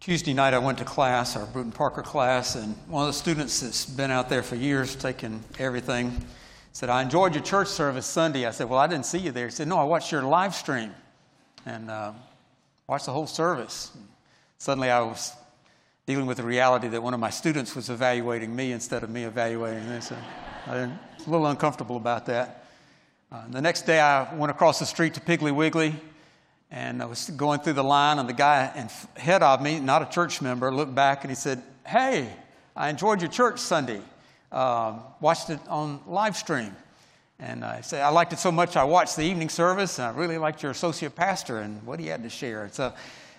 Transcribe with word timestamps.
Tuesday 0.00 0.32
night, 0.32 0.54
I 0.54 0.58
went 0.58 0.78
to 0.78 0.84
class, 0.86 1.36
our 1.36 1.44
Brewton-Parker 1.44 2.00
class, 2.00 2.54
and 2.54 2.74
one 2.88 3.02
of 3.02 3.08
the 3.08 3.18
students 3.18 3.60
that's 3.60 3.84
been 3.84 4.10
out 4.10 4.30
there 4.30 4.42
for 4.42 4.56
years 4.56 4.96
taking 4.96 5.44
everything 5.58 6.24
said, 6.72 6.88
I 6.88 7.02
enjoyed 7.02 7.34
your 7.34 7.44
church 7.44 7.68
service 7.68 8.06
Sunday. 8.06 8.46
I 8.46 8.50
said, 8.50 8.70
Well, 8.70 8.78
I 8.78 8.86
didn't 8.86 9.04
see 9.04 9.18
you 9.18 9.30
there. 9.30 9.44
He 9.44 9.50
said, 9.50 9.68
No, 9.68 9.76
I 9.76 9.84
watched 9.84 10.10
your 10.10 10.22
live 10.22 10.54
stream 10.54 10.94
and 11.66 11.90
uh, 11.90 12.12
watched 12.86 13.04
the 13.04 13.12
whole 13.12 13.26
service. 13.26 13.92
Suddenly, 14.56 14.88
I 14.88 15.00
was 15.00 15.34
dealing 16.06 16.24
with 16.24 16.38
the 16.38 16.44
reality 16.44 16.88
that 16.88 17.02
one 17.02 17.12
of 17.12 17.20
my 17.20 17.28
students 17.28 17.76
was 17.76 17.90
evaluating 17.90 18.56
me 18.56 18.72
instead 18.72 19.02
of 19.02 19.10
me 19.10 19.24
evaluating 19.24 19.86
them. 19.86 20.00
So 20.00 20.16
I 20.66 20.86
was 21.18 21.26
a 21.26 21.30
little 21.30 21.46
uncomfortable 21.46 21.98
about 21.98 22.24
that. 22.24 22.64
Uh, 23.30 23.42
the 23.50 23.60
next 23.60 23.82
day, 23.82 24.00
I 24.00 24.34
went 24.34 24.50
across 24.50 24.78
the 24.78 24.86
street 24.86 25.12
to 25.12 25.20
Piggly 25.20 25.54
Wiggly 25.54 25.94
and 26.70 27.02
I 27.02 27.06
was 27.06 27.30
going 27.30 27.60
through 27.60 27.72
the 27.72 27.84
line, 27.84 28.18
and 28.18 28.28
the 28.28 28.34
guy 28.34 28.88
ahead 29.16 29.42
of 29.42 29.60
me, 29.60 29.80
not 29.80 30.02
a 30.02 30.06
church 30.06 30.40
member, 30.40 30.72
looked 30.72 30.94
back 30.94 31.24
and 31.24 31.30
he 31.30 31.34
said, 31.34 31.62
Hey, 31.86 32.32
I 32.76 32.88
enjoyed 32.88 33.20
your 33.20 33.30
church 33.30 33.58
Sunday. 33.58 34.00
Um, 34.52 35.00
watched 35.20 35.50
it 35.50 35.60
on 35.68 36.00
live 36.06 36.36
stream. 36.36 36.74
And 37.40 37.64
I 37.64 37.80
said, 37.80 38.02
I 38.02 38.10
liked 38.10 38.32
it 38.32 38.38
so 38.38 38.52
much, 38.52 38.76
I 38.76 38.84
watched 38.84 39.16
the 39.16 39.24
evening 39.24 39.48
service, 39.48 39.98
and 39.98 40.06
I 40.06 40.10
really 40.10 40.38
liked 40.38 40.62
your 40.62 40.72
associate 40.72 41.16
pastor 41.16 41.60
and 41.60 41.82
what 41.86 41.98
he 41.98 42.06
had 42.06 42.22
to 42.22 42.28
share. 42.28 42.68
So 42.70 42.92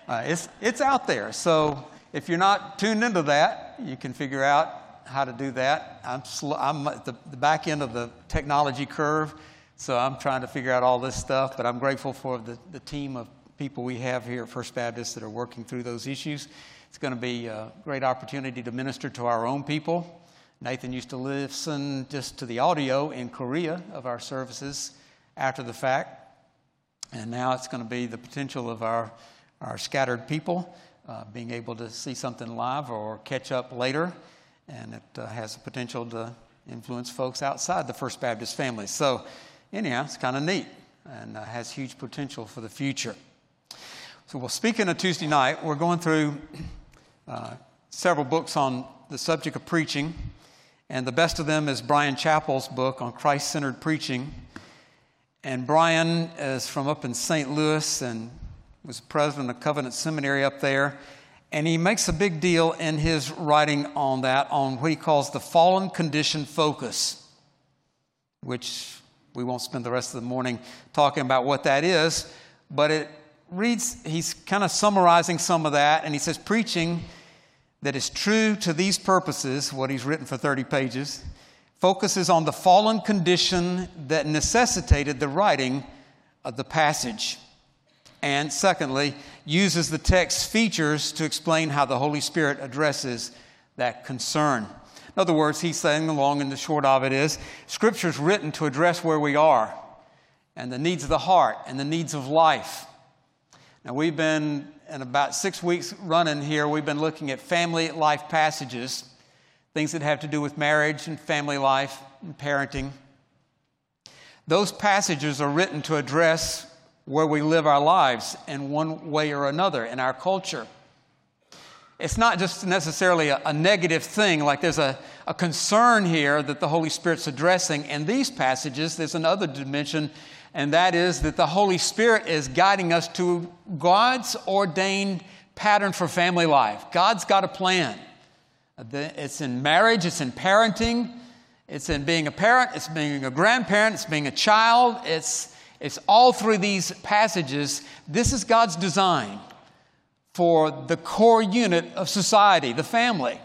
uh, 0.07 0.23
it's, 0.25 0.49
it's 0.59 0.81
out 0.81 1.05
there. 1.05 1.31
So 1.31 1.87
if 2.11 2.27
you're 2.27 2.39
not 2.39 2.79
tuned 2.79 3.03
into 3.03 3.21
that, 3.23 3.75
you 3.79 3.95
can 3.95 4.13
figure 4.13 4.43
out 4.43 5.01
how 5.05 5.23
to 5.23 5.31
do 5.31 5.51
that. 5.51 6.01
I'm, 6.03 6.25
sl- 6.25 6.55
I'm 6.55 6.87
at 6.87 7.05
the, 7.05 7.13
the 7.29 7.37
back 7.37 7.67
end 7.67 7.83
of 7.83 7.93
the 7.93 8.09
technology 8.27 8.85
curve. 8.85 9.33
So 9.81 9.97
I'm 9.97 10.17
trying 10.17 10.41
to 10.41 10.47
figure 10.47 10.71
out 10.71 10.83
all 10.83 10.99
this 10.99 11.15
stuff, 11.15 11.57
but 11.57 11.65
I'm 11.65 11.79
grateful 11.79 12.13
for 12.13 12.37
the, 12.37 12.55
the 12.71 12.81
team 12.81 13.17
of 13.17 13.27
people 13.57 13.83
we 13.83 13.97
have 13.97 14.23
here 14.23 14.43
at 14.43 14.49
First 14.49 14.75
Baptist 14.75 15.15
that 15.15 15.23
are 15.23 15.29
working 15.29 15.63
through 15.63 15.81
those 15.81 16.05
issues. 16.05 16.49
It's 16.87 16.99
going 16.99 17.15
to 17.15 17.19
be 17.19 17.47
a 17.47 17.71
great 17.83 18.03
opportunity 18.03 18.61
to 18.61 18.71
minister 18.71 19.09
to 19.09 19.25
our 19.25 19.47
own 19.47 19.63
people. 19.63 20.21
Nathan 20.61 20.93
used 20.93 21.09
to 21.09 21.17
listen 21.17 22.05
just 22.09 22.37
to 22.37 22.45
the 22.45 22.59
audio 22.59 23.09
in 23.09 23.29
Korea 23.29 23.81
of 23.91 24.05
our 24.05 24.19
services 24.19 24.91
after 25.35 25.63
the 25.63 25.73
fact. 25.73 26.31
And 27.11 27.31
now 27.31 27.53
it's 27.53 27.67
going 27.67 27.83
to 27.83 27.89
be 27.89 28.05
the 28.05 28.19
potential 28.19 28.69
of 28.69 28.83
our, 28.83 29.11
our 29.61 29.79
scattered 29.79 30.27
people 30.27 30.75
uh, 31.07 31.23
being 31.33 31.49
able 31.49 31.75
to 31.77 31.89
see 31.89 32.13
something 32.13 32.55
live 32.55 32.91
or 32.91 33.17
catch 33.23 33.51
up 33.51 33.75
later. 33.75 34.13
And 34.67 34.93
it 34.93 35.19
uh, 35.19 35.25
has 35.25 35.55
the 35.55 35.61
potential 35.61 36.05
to 36.05 36.35
influence 36.71 37.09
folks 37.09 37.41
outside 37.41 37.87
the 37.87 37.95
First 37.95 38.21
Baptist 38.21 38.55
family. 38.55 38.85
So, 38.85 39.25
anyhow, 39.73 40.03
it's 40.03 40.17
kind 40.17 40.35
of 40.35 40.43
neat 40.43 40.65
and 41.05 41.37
uh, 41.37 41.43
has 41.43 41.71
huge 41.71 41.97
potential 41.97 42.45
for 42.45 42.61
the 42.61 42.69
future. 42.69 43.15
So, 44.27 44.39
well, 44.39 44.49
speaking 44.49 44.87
of 44.87 44.97
Tuesday 44.97 45.27
night, 45.27 45.63
we're 45.63 45.75
going 45.75 45.99
through 45.99 46.37
uh, 47.27 47.55
several 47.89 48.25
books 48.25 48.55
on 48.55 48.85
the 49.09 49.17
subject 49.17 49.55
of 49.55 49.65
preaching, 49.65 50.13
and 50.89 51.05
the 51.05 51.11
best 51.11 51.39
of 51.39 51.45
them 51.45 51.67
is 51.67 51.81
Bryan 51.81 52.15
Chapell's 52.15 52.67
book 52.67 53.01
on 53.01 53.13
Christ 53.13 53.51
centered 53.51 53.81
preaching. 53.81 54.33
And 55.43 55.65
Bryan 55.65 56.29
is 56.37 56.67
from 56.67 56.87
up 56.87 57.03
in 57.03 57.13
St. 57.13 57.49
Louis 57.49 58.01
and 58.01 58.29
was 58.85 58.99
president 58.99 59.49
of 59.49 59.59
Covenant 59.59 59.93
Seminary 59.93 60.43
up 60.43 60.59
there. 60.59 60.97
And 61.51 61.65
he 61.65 61.77
makes 61.77 62.07
a 62.07 62.13
big 62.13 62.39
deal 62.39 62.73
in 62.73 62.97
his 62.97 63.31
writing 63.31 63.85
on 63.95 64.21
that, 64.21 64.47
on 64.51 64.79
what 64.79 64.91
he 64.91 64.95
calls 64.95 65.31
the 65.31 65.39
fallen 65.39 65.89
condition 65.89 66.45
focus, 66.45 67.27
which 68.41 69.00
we 69.33 69.43
won't 69.43 69.61
spend 69.61 69.85
the 69.85 69.91
rest 69.91 70.13
of 70.13 70.21
the 70.21 70.27
morning 70.27 70.59
talking 70.93 71.21
about 71.21 71.45
what 71.45 71.63
that 71.63 71.83
is, 71.83 72.31
but 72.69 72.91
it 72.91 73.07
reads, 73.49 74.01
he's 74.05 74.33
kind 74.33 74.63
of 74.63 74.71
summarizing 74.71 75.37
some 75.37 75.65
of 75.65 75.73
that, 75.73 76.03
and 76.05 76.13
he 76.13 76.19
says, 76.19 76.37
preaching 76.37 77.03
that 77.81 77.95
is 77.95 78.09
true 78.09 78.55
to 78.57 78.73
these 78.73 78.97
purposes, 78.97 79.73
what 79.73 79.89
he's 79.89 80.05
written 80.05 80.25
for 80.25 80.37
30 80.37 80.63
pages, 80.63 81.23
focuses 81.79 82.29
on 82.29 82.45
the 82.45 82.51
fallen 82.51 82.99
condition 83.01 83.87
that 84.07 84.27
necessitated 84.27 85.19
the 85.19 85.27
writing 85.27 85.83
of 86.45 86.55
the 86.55 86.63
passage. 86.63 87.39
And 88.21 88.53
secondly, 88.53 89.15
uses 89.45 89.89
the 89.89 89.97
text 89.97 90.51
features 90.51 91.11
to 91.13 91.25
explain 91.25 91.69
how 91.69 91.85
the 91.85 91.97
Holy 91.97 92.21
Spirit 92.21 92.59
addresses 92.61 93.31
that 93.77 94.05
concern. 94.05 94.67
In 95.15 95.19
other 95.19 95.33
words, 95.33 95.59
he's 95.59 95.77
saying 95.77 96.07
the 96.07 96.13
long 96.13 96.41
and 96.41 96.49
the 96.51 96.57
short 96.57 96.85
of 96.85 97.03
it 97.03 97.11
is 97.11 97.37
Scripture 97.67 98.07
is 98.07 98.17
written 98.17 98.51
to 98.53 98.65
address 98.65 99.03
where 99.03 99.19
we 99.19 99.35
are 99.35 99.73
and 100.55 100.71
the 100.71 100.79
needs 100.79 101.03
of 101.03 101.09
the 101.09 101.17
heart 101.17 101.57
and 101.67 101.79
the 101.79 101.85
needs 101.85 102.13
of 102.13 102.27
life. 102.27 102.85
Now, 103.83 103.93
we've 103.93 104.15
been, 104.15 104.67
in 104.89 105.01
about 105.01 105.35
six 105.35 105.61
weeks 105.61 105.93
running 106.01 106.41
here, 106.41 106.67
we've 106.67 106.85
been 106.85 106.99
looking 106.99 107.31
at 107.31 107.41
family 107.41 107.91
life 107.91 108.29
passages, 108.29 109.03
things 109.73 109.91
that 109.91 110.01
have 110.01 110.21
to 110.21 110.27
do 110.27 110.39
with 110.39 110.57
marriage 110.57 111.07
and 111.07 111.19
family 111.19 111.57
life 111.57 111.97
and 112.21 112.37
parenting. 112.37 112.91
Those 114.47 114.71
passages 114.71 115.41
are 115.41 115.49
written 115.49 115.81
to 115.83 115.97
address 115.97 116.67
where 117.05 117.27
we 117.27 117.41
live 117.41 117.67
our 117.67 117.81
lives 117.81 118.37
in 118.47 118.69
one 118.69 119.11
way 119.11 119.33
or 119.33 119.49
another 119.49 119.83
in 119.83 119.99
our 119.99 120.13
culture 120.13 120.67
it's 122.01 122.17
not 122.17 122.39
just 122.39 122.65
necessarily 122.65 123.29
a, 123.29 123.41
a 123.45 123.53
negative 123.53 124.03
thing, 124.03 124.43
like 124.43 124.61
there's 124.61 124.79
a, 124.79 124.97
a 125.27 125.33
concern 125.33 126.05
here 126.05 126.41
that 126.41 126.59
the 126.59 126.67
Holy 126.67 126.89
Spirit's 126.89 127.27
addressing. 127.27 127.85
In 127.85 128.05
these 128.05 128.31
passages, 128.31 128.97
there's 128.97 129.15
another 129.15 129.47
dimension, 129.47 130.09
and 130.53 130.73
that 130.73 130.95
is 130.95 131.21
that 131.21 131.37
the 131.37 131.47
Holy 131.47 131.77
Spirit 131.77 132.27
is 132.27 132.47
guiding 132.47 132.91
us 132.91 133.07
to 133.09 133.51
God's 133.77 134.35
ordained 134.47 135.23
pattern 135.55 135.93
for 135.93 136.07
family 136.07 136.45
life. 136.45 136.85
God's 136.91 137.23
got 137.23 137.43
a 137.43 137.47
plan. 137.47 137.97
It's 138.91 139.41
in 139.41 139.61
marriage, 139.61 140.05
it's 140.05 140.21
in 140.21 140.31
parenting, 140.31 141.15
it's 141.67 141.89
in 141.89 142.03
being 142.03 142.25
a 142.25 142.31
parent, 142.31 142.71
it's 142.73 142.87
being 142.87 143.25
a 143.25 143.29
grandparent, 143.29 143.93
it's 143.93 144.05
being 144.05 144.25
a 144.25 144.31
child, 144.31 144.97
it's, 145.05 145.55
it's 145.79 145.99
all 146.07 146.33
through 146.33 146.57
these 146.57 146.91
passages. 147.01 147.83
This 148.07 148.33
is 148.33 148.43
God's 148.43 148.75
design 148.75 149.39
for 150.33 150.85
the 150.87 150.97
core 150.97 151.41
unit 151.41 151.85
of 151.95 152.09
society, 152.09 152.73
the 152.73 152.83
family. 152.83 153.39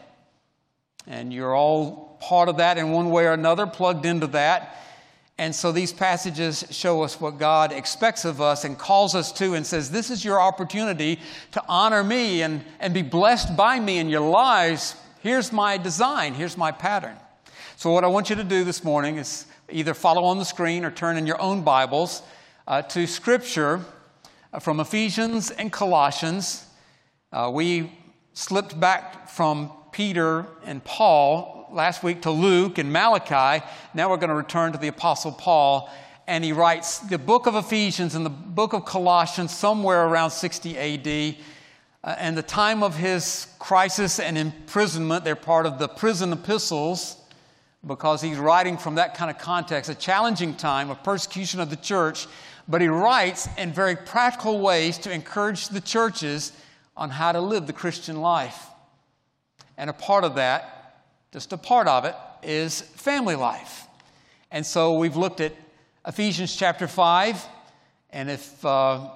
And 1.07 1.33
you're 1.33 1.55
all 1.55 2.19
part 2.21 2.49
of 2.49 2.57
that 2.59 2.79
in 2.79 2.91
one 2.91 3.11
way 3.11 3.27
or 3.27 3.33
another, 3.33 3.67
plugged 3.67 4.07
into 4.07 4.27
that. 4.29 4.83
And 5.39 5.55
so 5.55 5.71
these 5.71 5.93
passages 5.93 6.65
show 6.71 7.03
us 7.03 7.21
what 7.21 7.39
God 7.39 7.71
expects 7.71 8.25
of 8.25 8.41
us 8.41 8.65
and 8.65 8.79
calls 8.79 9.15
us 9.15 9.33
to 9.33 9.55
and 9.55 9.67
says, 9.67 9.91
This 9.91 10.11
is 10.11 10.25
your 10.25 10.41
opportunity 10.41 11.21
to 11.53 11.63
honor 11.69 12.03
me 12.03 12.43
and, 12.43 12.65
and 12.81 12.95
be 12.95 13.03
blessed 13.03 13.55
by 13.57 13.79
me 13.79 13.99
in 13.99 14.09
your 14.09 14.29
lives. 14.29 14.97
Here's 15.21 15.53
my 15.53 15.77
design, 15.77 16.35
here's 16.35 16.57
my 16.57 16.73
pattern. 16.73 17.17
So, 17.77 17.91
what 17.91 18.05
I 18.05 18.07
want 18.07 18.31
you 18.31 18.37
to 18.37 18.45
do 18.45 18.65
this 18.65 18.83
morning 18.83 19.19
is 19.19 19.45
either 19.69 19.93
follow 19.93 20.25
on 20.25 20.39
the 20.39 20.45
screen 20.45 20.85
or 20.85 20.91
turn 20.91 21.19
in 21.19 21.27
your 21.27 21.41
own 21.41 21.63
Bibles 21.63 22.23
uh, 22.67 22.81
to 22.83 23.07
Scripture 23.07 23.85
from 24.61 24.81
Ephesians 24.81 25.51
and 25.51 25.71
Colossians. 25.71 26.65
Uh, 27.33 27.51
we 27.53 27.93
slipped 28.35 28.79
back 28.79 29.29
from 29.29 29.73
Peter 29.91 30.47
and 30.65 30.83
Paul 30.85 31.69
last 31.73 32.05
week 32.05 32.23
to 32.23 32.31
Luke 32.31 32.79
and 32.79 32.93
Malachi. 32.93 33.65
Now 33.95 34.11
we're 34.11 34.17
going 34.17 34.31
to 34.31 34.37
return 34.37 34.71
to 34.73 34.79
the 34.79 34.87
Apostle 34.87 35.33
Paul. 35.33 35.91
And 36.29 36.45
he 36.45 36.53
writes 36.53 37.01
the 37.01 37.19
book 37.19 37.47
of 37.47 37.57
Ephesians 37.57 38.15
and 38.15 38.25
the 38.25 38.31
book 38.31 38.75
of 38.75 38.85
Colossians 38.85 39.53
somewhere 39.53 40.07
around 40.07 40.31
60 40.31 40.79
AD. 40.79 41.37
Uh, 42.05 42.15
and 42.19 42.39
the 42.39 42.43
time 42.43 42.85
of 42.85 42.97
his 42.97 43.49
crisis 43.59 44.21
and 44.21 44.39
imprisonment, 44.39 45.25
they're 45.25 45.35
part 45.35 45.67
of 45.67 45.81
the 45.81 45.89
prison 45.89 46.33
epistles 46.33 47.17
because 47.85 48.23
he's 48.23 48.39
writing 48.39 48.79
from 48.79 48.95
that 48.97 49.17
kind 49.17 49.33
of 49.33 49.39
context, 49.39 49.91
a 49.91 49.97
challenging 49.97 50.55
time 50.55 50.91
of 50.91 51.03
persecution 51.03 51.59
of 51.59 51.71
the 51.71 51.77
church. 51.77 52.29
But 52.69 52.81
he 52.81 52.87
writes 52.87 53.49
in 53.59 53.73
very 53.73 53.97
practical 53.97 54.61
ways 54.61 54.97
to 54.99 55.11
encourage 55.11 55.69
the 55.69 55.81
churches 55.81 56.53
on 56.97 57.11
how 57.11 57.33
to 57.33 57.41
live 57.41 57.67
the 57.67 57.73
Christian 57.73 58.21
life. 58.21 58.67
And 59.77 59.91
a 59.91 59.93
part 59.93 60.25
of 60.25 60.37
that, 60.37 61.05
just 61.33 61.53
a 61.53 61.59
part 61.59 61.89
of 61.89 62.05
it, 62.05 62.15
is 62.43 62.81
family 62.81 63.37
life. 63.37 63.87
And 64.51 64.65
so 64.65 64.99
we've 64.99 65.17
looked 65.17 65.41
at 65.41 65.53
Ephesians 66.07 66.57
chapter 66.57 66.87
5. 66.87 67.45
And 68.11 68.31
if 68.31 68.65
uh, 68.65 69.11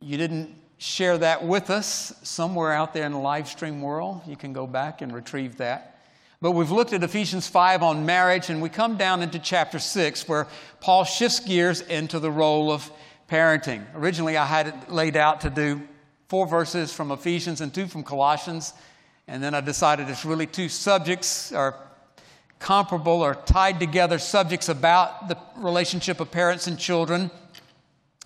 you 0.00 0.16
didn't 0.16 0.54
share 0.76 1.18
that 1.18 1.44
with 1.44 1.70
us 1.70 2.14
somewhere 2.22 2.72
out 2.72 2.94
there 2.94 3.04
in 3.04 3.12
the 3.12 3.18
live 3.18 3.48
stream 3.48 3.82
world, 3.82 4.20
you 4.26 4.36
can 4.36 4.52
go 4.52 4.66
back 4.66 5.02
and 5.02 5.12
retrieve 5.12 5.56
that. 5.56 5.96
But 6.40 6.52
we've 6.52 6.70
looked 6.70 6.92
at 6.92 7.02
Ephesians 7.02 7.48
5 7.48 7.82
on 7.82 8.06
marriage, 8.06 8.48
and 8.48 8.62
we 8.62 8.68
come 8.68 8.96
down 8.96 9.22
into 9.22 9.40
chapter 9.40 9.80
6 9.80 10.28
where 10.28 10.46
Paul 10.80 11.02
shifts 11.02 11.40
gears 11.40 11.80
into 11.80 12.20
the 12.20 12.30
role 12.30 12.70
of 12.70 12.88
parenting. 13.28 13.82
Originally, 13.96 14.36
I 14.36 14.46
had 14.46 14.68
it 14.68 14.90
laid 14.90 15.16
out 15.16 15.40
to 15.40 15.50
do 15.50 15.82
four 16.28 16.46
verses 16.46 16.92
from 16.92 17.10
Ephesians 17.10 17.60
and 17.60 17.72
two 17.72 17.86
from 17.86 18.02
Colossians. 18.02 18.74
And 19.26 19.42
then 19.42 19.54
I 19.54 19.60
decided 19.60 20.08
it's 20.08 20.24
really 20.24 20.46
two 20.46 20.68
subjects 20.68 21.52
are 21.52 21.74
comparable 22.58 23.22
or 23.22 23.34
tied 23.34 23.80
together 23.80 24.18
subjects 24.18 24.68
about 24.68 25.28
the 25.28 25.38
relationship 25.56 26.20
of 26.20 26.30
parents 26.30 26.66
and 26.66 26.78
children. 26.78 27.30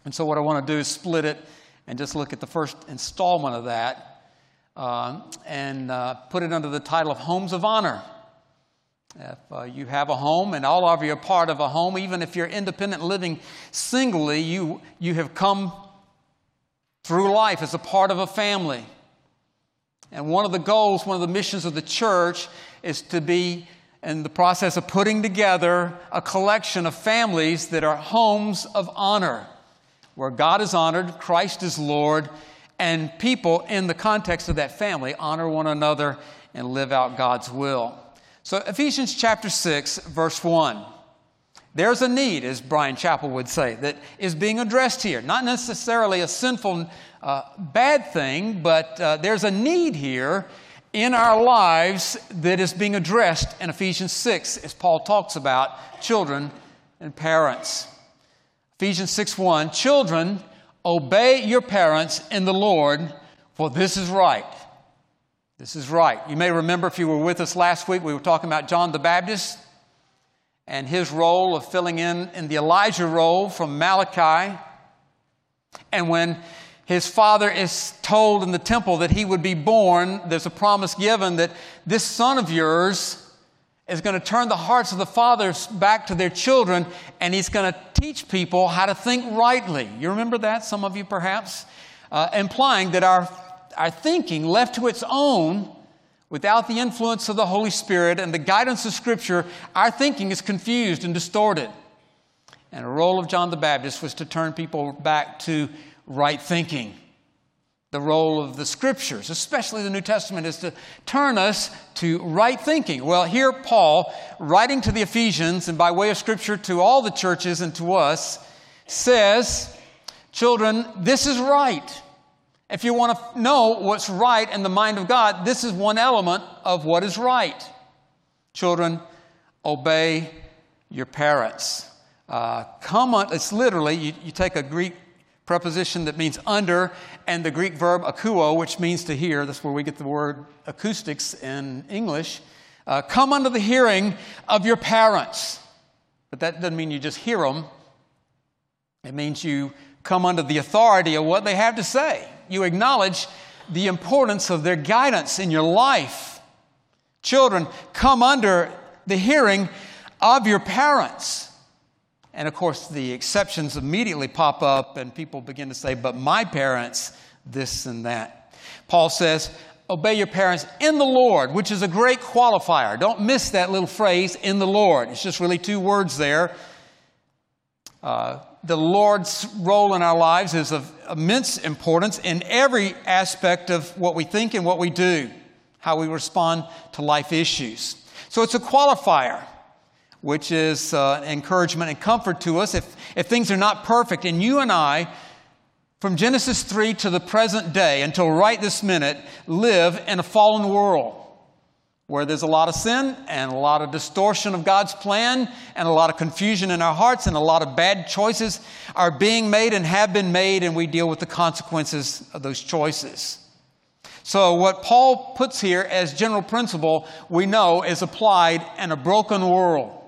And 0.04 0.14
so 0.14 0.24
what 0.24 0.36
I 0.36 0.40
want 0.40 0.66
to 0.66 0.72
do 0.72 0.78
is 0.78 0.88
split 0.88 1.24
it 1.24 1.38
and 1.86 1.98
just 1.98 2.14
look 2.14 2.32
at 2.32 2.40
the 2.40 2.46
first 2.46 2.76
installment 2.88 3.54
of 3.54 3.64
that 3.66 4.24
uh, 4.76 5.20
and 5.46 5.90
uh, 5.90 6.14
put 6.14 6.42
it 6.42 6.52
under 6.52 6.68
the 6.68 6.80
title 6.80 7.12
of 7.12 7.18
Homes 7.18 7.52
of 7.52 7.64
Honor. 7.64 8.02
If 9.14 9.38
uh, 9.52 9.62
you 9.64 9.86
have 9.86 10.08
a 10.08 10.16
home 10.16 10.54
and 10.54 10.64
all 10.64 10.88
of 10.88 11.02
you 11.02 11.12
are 11.12 11.16
part 11.16 11.50
of 11.50 11.60
a 11.60 11.68
home, 11.68 11.98
even 11.98 12.22
if 12.22 12.34
you're 12.34 12.46
independent 12.46 13.02
living 13.04 13.38
singly, 13.70 14.40
you, 14.40 14.80
you 14.98 15.14
have 15.14 15.34
come 15.34 15.72
through 17.04 17.32
life 17.32 17.62
as 17.62 17.74
a 17.74 17.78
part 17.78 18.10
of 18.10 18.18
a 18.18 18.26
family. 18.26 18.84
And 20.10 20.28
one 20.28 20.44
of 20.44 20.52
the 20.52 20.58
goals, 20.58 21.06
one 21.06 21.14
of 21.14 21.20
the 21.20 21.32
missions 21.32 21.64
of 21.64 21.74
the 21.74 21.82
church 21.82 22.48
is 22.82 23.02
to 23.02 23.20
be 23.20 23.66
in 24.02 24.22
the 24.22 24.28
process 24.28 24.76
of 24.76 24.88
putting 24.88 25.22
together 25.22 25.94
a 26.10 26.20
collection 26.20 26.86
of 26.86 26.94
families 26.94 27.68
that 27.68 27.84
are 27.84 27.96
homes 27.96 28.66
of 28.74 28.90
honor, 28.94 29.46
where 30.14 30.30
God 30.30 30.60
is 30.60 30.74
honored, 30.74 31.18
Christ 31.18 31.62
is 31.62 31.78
Lord, 31.78 32.28
and 32.78 33.16
people 33.18 33.60
in 33.68 33.86
the 33.86 33.94
context 33.94 34.48
of 34.48 34.56
that 34.56 34.78
family 34.78 35.14
honor 35.14 35.48
one 35.48 35.66
another 35.66 36.18
and 36.52 36.68
live 36.68 36.92
out 36.92 37.16
God's 37.16 37.50
will. 37.50 37.96
So, 38.42 38.58
Ephesians 38.58 39.14
chapter 39.14 39.48
6, 39.48 39.98
verse 40.08 40.42
1. 40.42 40.84
There's 41.74 42.02
a 42.02 42.08
need, 42.08 42.44
as 42.44 42.60
Bryan 42.60 42.96
Chapell 42.96 43.30
would 43.30 43.48
say, 43.48 43.76
that 43.76 43.96
is 44.18 44.34
being 44.34 44.60
addressed 44.60 45.02
here. 45.02 45.22
Not 45.22 45.44
necessarily 45.44 46.20
a 46.20 46.28
sinful, 46.28 46.90
uh, 47.22 47.42
bad 47.58 48.12
thing, 48.12 48.62
but 48.62 49.00
uh, 49.00 49.16
there's 49.16 49.44
a 49.44 49.50
need 49.50 49.96
here 49.96 50.46
in 50.92 51.14
our 51.14 51.42
lives 51.42 52.18
that 52.30 52.60
is 52.60 52.74
being 52.74 52.94
addressed 52.94 53.58
in 53.58 53.70
Ephesians 53.70 54.12
6, 54.12 54.58
as 54.58 54.74
Paul 54.74 55.00
talks 55.00 55.36
about 55.36 56.02
children 56.02 56.50
and 57.00 57.16
parents. 57.16 57.86
Ephesians 58.78 59.10
6 59.10 59.38
1 59.38 59.70
Children, 59.70 60.40
obey 60.84 61.42
your 61.42 61.62
parents 61.62 62.20
in 62.30 62.44
the 62.44 62.52
Lord, 62.52 63.00
for 63.54 63.70
this 63.70 63.96
is 63.96 64.10
right. 64.10 64.44
This 65.56 65.74
is 65.74 65.88
right. 65.88 66.18
You 66.28 66.36
may 66.36 66.50
remember 66.50 66.86
if 66.86 66.98
you 66.98 67.08
were 67.08 67.16
with 67.16 67.40
us 67.40 67.56
last 67.56 67.88
week, 67.88 68.04
we 68.04 68.12
were 68.12 68.20
talking 68.20 68.50
about 68.50 68.68
John 68.68 68.92
the 68.92 68.98
Baptist 68.98 69.58
and 70.66 70.86
his 70.86 71.10
role 71.10 71.56
of 71.56 71.70
filling 71.70 71.98
in 71.98 72.28
in 72.34 72.48
the 72.48 72.56
Elijah 72.56 73.06
role 73.06 73.48
from 73.48 73.78
Malachi. 73.78 74.58
And 75.90 76.08
when 76.08 76.38
his 76.84 77.06
father 77.06 77.50
is 77.50 77.94
told 78.02 78.42
in 78.42 78.50
the 78.50 78.58
temple 78.58 78.98
that 78.98 79.10
he 79.10 79.24
would 79.24 79.42
be 79.42 79.54
born, 79.54 80.20
there's 80.26 80.46
a 80.46 80.50
promise 80.50 80.94
given 80.94 81.36
that 81.36 81.50
this 81.86 82.04
son 82.04 82.38
of 82.38 82.50
yours 82.50 83.18
is 83.88 84.00
going 84.00 84.18
to 84.18 84.24
turn 84.24 84.48
the 84.48 84.56
hearts 84.56 84.92
of 84.92 84.98
the 84.98 85.06
fathers 85.06 85.66
back 85.66 86.06
to 86.06 86.14
their 86.14 86.30
children 86.30 86.86
and 87.20 87.34
he's 87.34 87.48
going 87.48 87.72
to 87.72 87.78
teach 87.94 88.28
people 88.28 88.68
how 88.68 88.86
to 88.86 88.94
think 88.94 89.24
rightly. 89.36 89.88
You 89.98 90.10
remember 90.10 90.38
that, 90.38 90.64
some 90.64 90.84
of 90.84 90.96
you 90.96 91.04
perhaps? 91.04 91.66
Uh, 92.10 92.28
implying 92.34 92.90
that 92.90 93.02
our 93.02 93.28
our 93.76 93.90
thinking, 93.90 94.44
left 94.44 94.74
to 94.76 94.86
its 94.86 95.04
own, 95.08 95.68
without 96.32 96.66
the 96.66 96.78
influence 96.78 97.28
of 97.28 97.36
the 97.36 97.44
Holy 97.44 97.68
Spirit 97.68 98.18
and 98.18 98.32
the 98.32 98.38
guidance 98.38 98.86
of 98.86 98.92
Scripture, 98.94 99.44
our 99.76 99.90
thinking 99.90 100.30
is 100.30 100.40
confused 100.40 101.04
and 101.04 101.12
distorted. 101.12 101.68
And 102.72 102.86
the 102.86 102.88
role 102.88 103.18
of 103.18 103.28
John 103.28 103.50
the 103.50 103.56
Baptist 103.58 104.02
was 104.02 104.14
to 104.14 104.24
turn 104.24 104.54
people 104.54 104.92
back 104.92 105.40
to 105.40 105.68
right 106.06 106.40
thinking. 106.40 106.94
The 107.90 108.00
role 108.00 108.42
of 108.42 108.56
the 108.56 108.64
Scriptures, 108.64 109.28
especially 109.28 109.82
the 109.82 109.90
New 109.90 110.00
Testament, 110.00 110.46
is 110.46 110.56
to 110.60 110.72
turn 111.04 111.36
us 111.36 111.70
to 111.96 112.18
right 112.22 112.58
thinking. 112.58 113.04
Well, 113.04 113.24
here 113.24 113.52
Paul, 113.52 114.10
writing 114.40 114.80
to 114.80 114.92
the 114.92 115.02
Ephesians 115.02 115.68
and 115.68 115.76
by 115.76 115.90
way 115.90 116.08
of 116.08 116.16
Scripture 116.16 116.56
to 116.56 116.80
all 116.80 117.02
the 117.02 117.10
churches 117.10 117.60
and 117.60 117.74
to 117.74 117.92
us, 117.92 118.38
says, 118.86 119.76
Children, 120.32 120.86
this 120.96 121.26
is 121.26 121.38
right. 121.38 122.02
If 122.72 122.84
you 122.84 122.94
want 122.94 123.18
to 123.18 123.38
know 123.38 123.80
what's 123.80 124.08
right 124.08 124.50
in 124.50 124.62
the 124.62 124.70
mind 124.70 124.96
of 124.96 125.06
God, 125.06 125.44
this 125.44 125.62
is 125.62 125.72
one 125.72 125.98
element 125.98 126.42
of 126.64 126.86
what 126.86 127.04
is 127.04 127.18
right. 127.18 127.62
Children, 128.54 128.98
obey 129.62 130.30
your 130.88 131.04
parents. 131.04 131.90
Uh, 132.30 132.64
come 132.80 133.14
on, 133.14 133.30
it's 133.30 133.52
literally, 133.52 133.94
you, 133.94 134.14
you 134.24 134.32
take 134.32 134.56
a 134.56 134.62
Greek 134.62 134.94
preposition 135.44 136.06
that 136.06 136.16
means 136.16 136.38
under 136.46 136.90
and 137.26 137.44
the 137.44 137.50
Greek 137.50 137.74
verb 137.74 138.04
akouo, 138.04 138.56
which 138.56 138.80
means 138.80 139.04
to 139.04 139.14
hear. 139.14 139.44
That's 139.44 139.62
where 139.62 139.74
we 139.74 139.82
get 139.82 139.98
the 139.98 140.04
word 140.04 140.46
acoustics 140.66 141.34
in 141.34 141.84
English. 141.90 142.40
Uh, 142.86 143.02
come 143.02 143.34
under 143.34 143.50
the 143.50 143.60
hearing 143.60 144.14
of 144.48 144.64
your 144.64 144.78
parents. 144.78 145.60
But 146.30 146.40
that 146.40 146.62
doesn't 146.62 146.74
mean 146.74 146.90
you 146.90 146.98
just 146.98 147.18
hear 147.18 147.40
them, 147.40 147.66
it 149.04 149.12
means 149.12 149.44
you 149.44 149.74
come 150.04 150.24
under 150.24 150.42
the 150.42 150.56
authority 150.56 151.16
of 151.16 151.24
what 151.24 151.44
they 151.44 151.54
have 151.54 151.76
to 151.76 151.84
say 151.84 152.30
you 152.52 152.64
acknowledge 152.64 153.26
the 153.68 153.86
importance 153.86 154.50
of 154.50 154.62
their 154.62 154.76
guidance 154.76 155.38
in 155.38 155.50
your 155.50 155.62
life. 155.62 156.40
Children, 157.22 157.66
come 157.92 158.22
under 158.22 158.72
the 159.06 159.16
hearing 159.16 159.68
of 160.20 160.46
your 160.46 160.60
parents. 160.60 161.50
And 162.34 162.48
of 162.48 162.54
course, 162.54 162.88
the 162.88 163.12
exceptions 163.12 163.76
immediately 163.76 164.28
pop 164.28 164.62
up, 164.62 164.96
and 164.96 165.14
people 165.14 165.40
begin 165.40 165.68
to 165.68 165.74
say, 165.74 165.94
But 165.94 166.16
my 166.16 166.44
parents, 166.44 167.12
this 167.44 167.86
and 167.86 168.06
that. 168.06 168.54
Paul 168.88 169.10
says, 169.10 169.50
Obey 169.90 170.14
your 170.14 170.26
parents 170.26 170.64
in 170.80 170.96
the 170.96 171.04
Lord, 171.04 171.52
which 171.52 171.70
is 171.70 171.82
a 171.82 171.88
great 171.88 172.20
qualifier. 172.20 172.98
Don't 172.98 173.22
miss 173.22 173.50
that 173.50 173.70
little 173.70 173.86
phrase, 173.86 174.36
in 174.36 174.58
the 174.58 174.66
Lord. 174.66 175.08
It's 175.08 175.22
just 175.22 175.40
really 175.40 175.58
two 175.58 175.78
words 175.78 176.16
there. 176.16 176.54
Uh, 178.02 178.38
the 178.64 178.76
Lord's 178.76 179.46
role 179.58 179.94
in 179.94 180.02
our 180.02 180.16
lives 180.16 180.54
is 180.54 180.70
of 180.70 180.92
immense 181.10 181.58
importance 181.58 182.18
in 182.20 182.42
every 182.44 182.94
aspect 183.06 183.70
of 183.70 183.96
what 183.98 184.14
we 184.14 184.24
think 184.24 184.54
and 184.54 184.64
what 184.64 184.78
we 184.78 184.88
do, 184.88 185.30
how 185.78 185.98
we 185.98 186.06
respond 186.06 186.64
to 186.92 187.02
life 187.02 187.32
issues. 187.32 187.96
So 188.28 188.42
it's 188.42 188.54
a 188.54 188.60
qualifier, 188.60 189.42
which 190.20 190.52
is 190.52 190.94
uh, 190.94 191.24
encouragement 191.26 191.90
and 191.90 192.00
comfort 192.00 192.40
to 192.42 192.58
us 192.58 192.74
if, 192.74 192.96
if 193.16 193.26
things 193.26 193.50
are 193.50 193.56
not 193.56 193.84
perfect. 193.84 194.24
And 194.24 194.40
you 194.40 194.60
and 194.60 194.70
I, 194.70 195.12
from 196.00 196.16
Genesis 196.16 196.62
3 196.62 196.94
to 196.94 197.10
the 197.10 197.20
present 197.20 197.72
day, 197.72 198.02
until 198.02 198.30
right 198.30 198.60
this 198.60 198.82
minute, 198.82 199.18
live 199.48 200.00
in 200.06 200.20
a 200.20 200.22
fallen 200.22 200.68
world 200.68 201.21
where 202.12 202.26
there's 202.26 202.42
a 202.42 202.46
lot 202.46 202.68
of 202.68 202.74
sin 202.74 203.16
and 203.26 203.50
a 203.50 203.54
lot 203.54 203.80
of 203.80 203.90
distortion 203.90 204.54
of 204.54 204.66
God's 204.66 204.92
plan 204.92 205.50
and 205.74 205.88
a 205.88 205.90
lot 205.90 206.10
of 206.10 206.18
confusion 206.18 206.70
in 206.70 206.82
our 206.82 206.94
hearts 206.94 207.26
and 207.26 207.34
a 207.34 207.40
lot 207.40 207.62
of 207.62 207.74
bad 207.74 208.06
choices 208.06 208.60
are 208.94 209.10
being 209.10 209.48
made 209.48 209.72
and 209.72 209.86
have 209.86 210.12
been 210.12 210.30
made, 210.30 210.62
and 210.62 210.76
we 210.76 210.86
deal 210.86 211.08
with 211.08 211.20
the 211.20 211.26
consequences 211.26 212.22
of 212.34 212.42
those 212.42 212.60
choices. 212.60 213.38
So, 214.24 214.56
what 214.56 214.82
Paul 214.82 215.32
puts 215.36 215.58
here 215.58 215.80
as 215.80 216.12
general 216.12 216.42
principle, 216.42 217.08
we 217.30 217.46
know 217.46 217.82
is 217.82 218.02
applied 218.02 218.62
in 218.78 218.92
a 218.92 218.96
broken 218.96 219.40
world. 219.48 219.98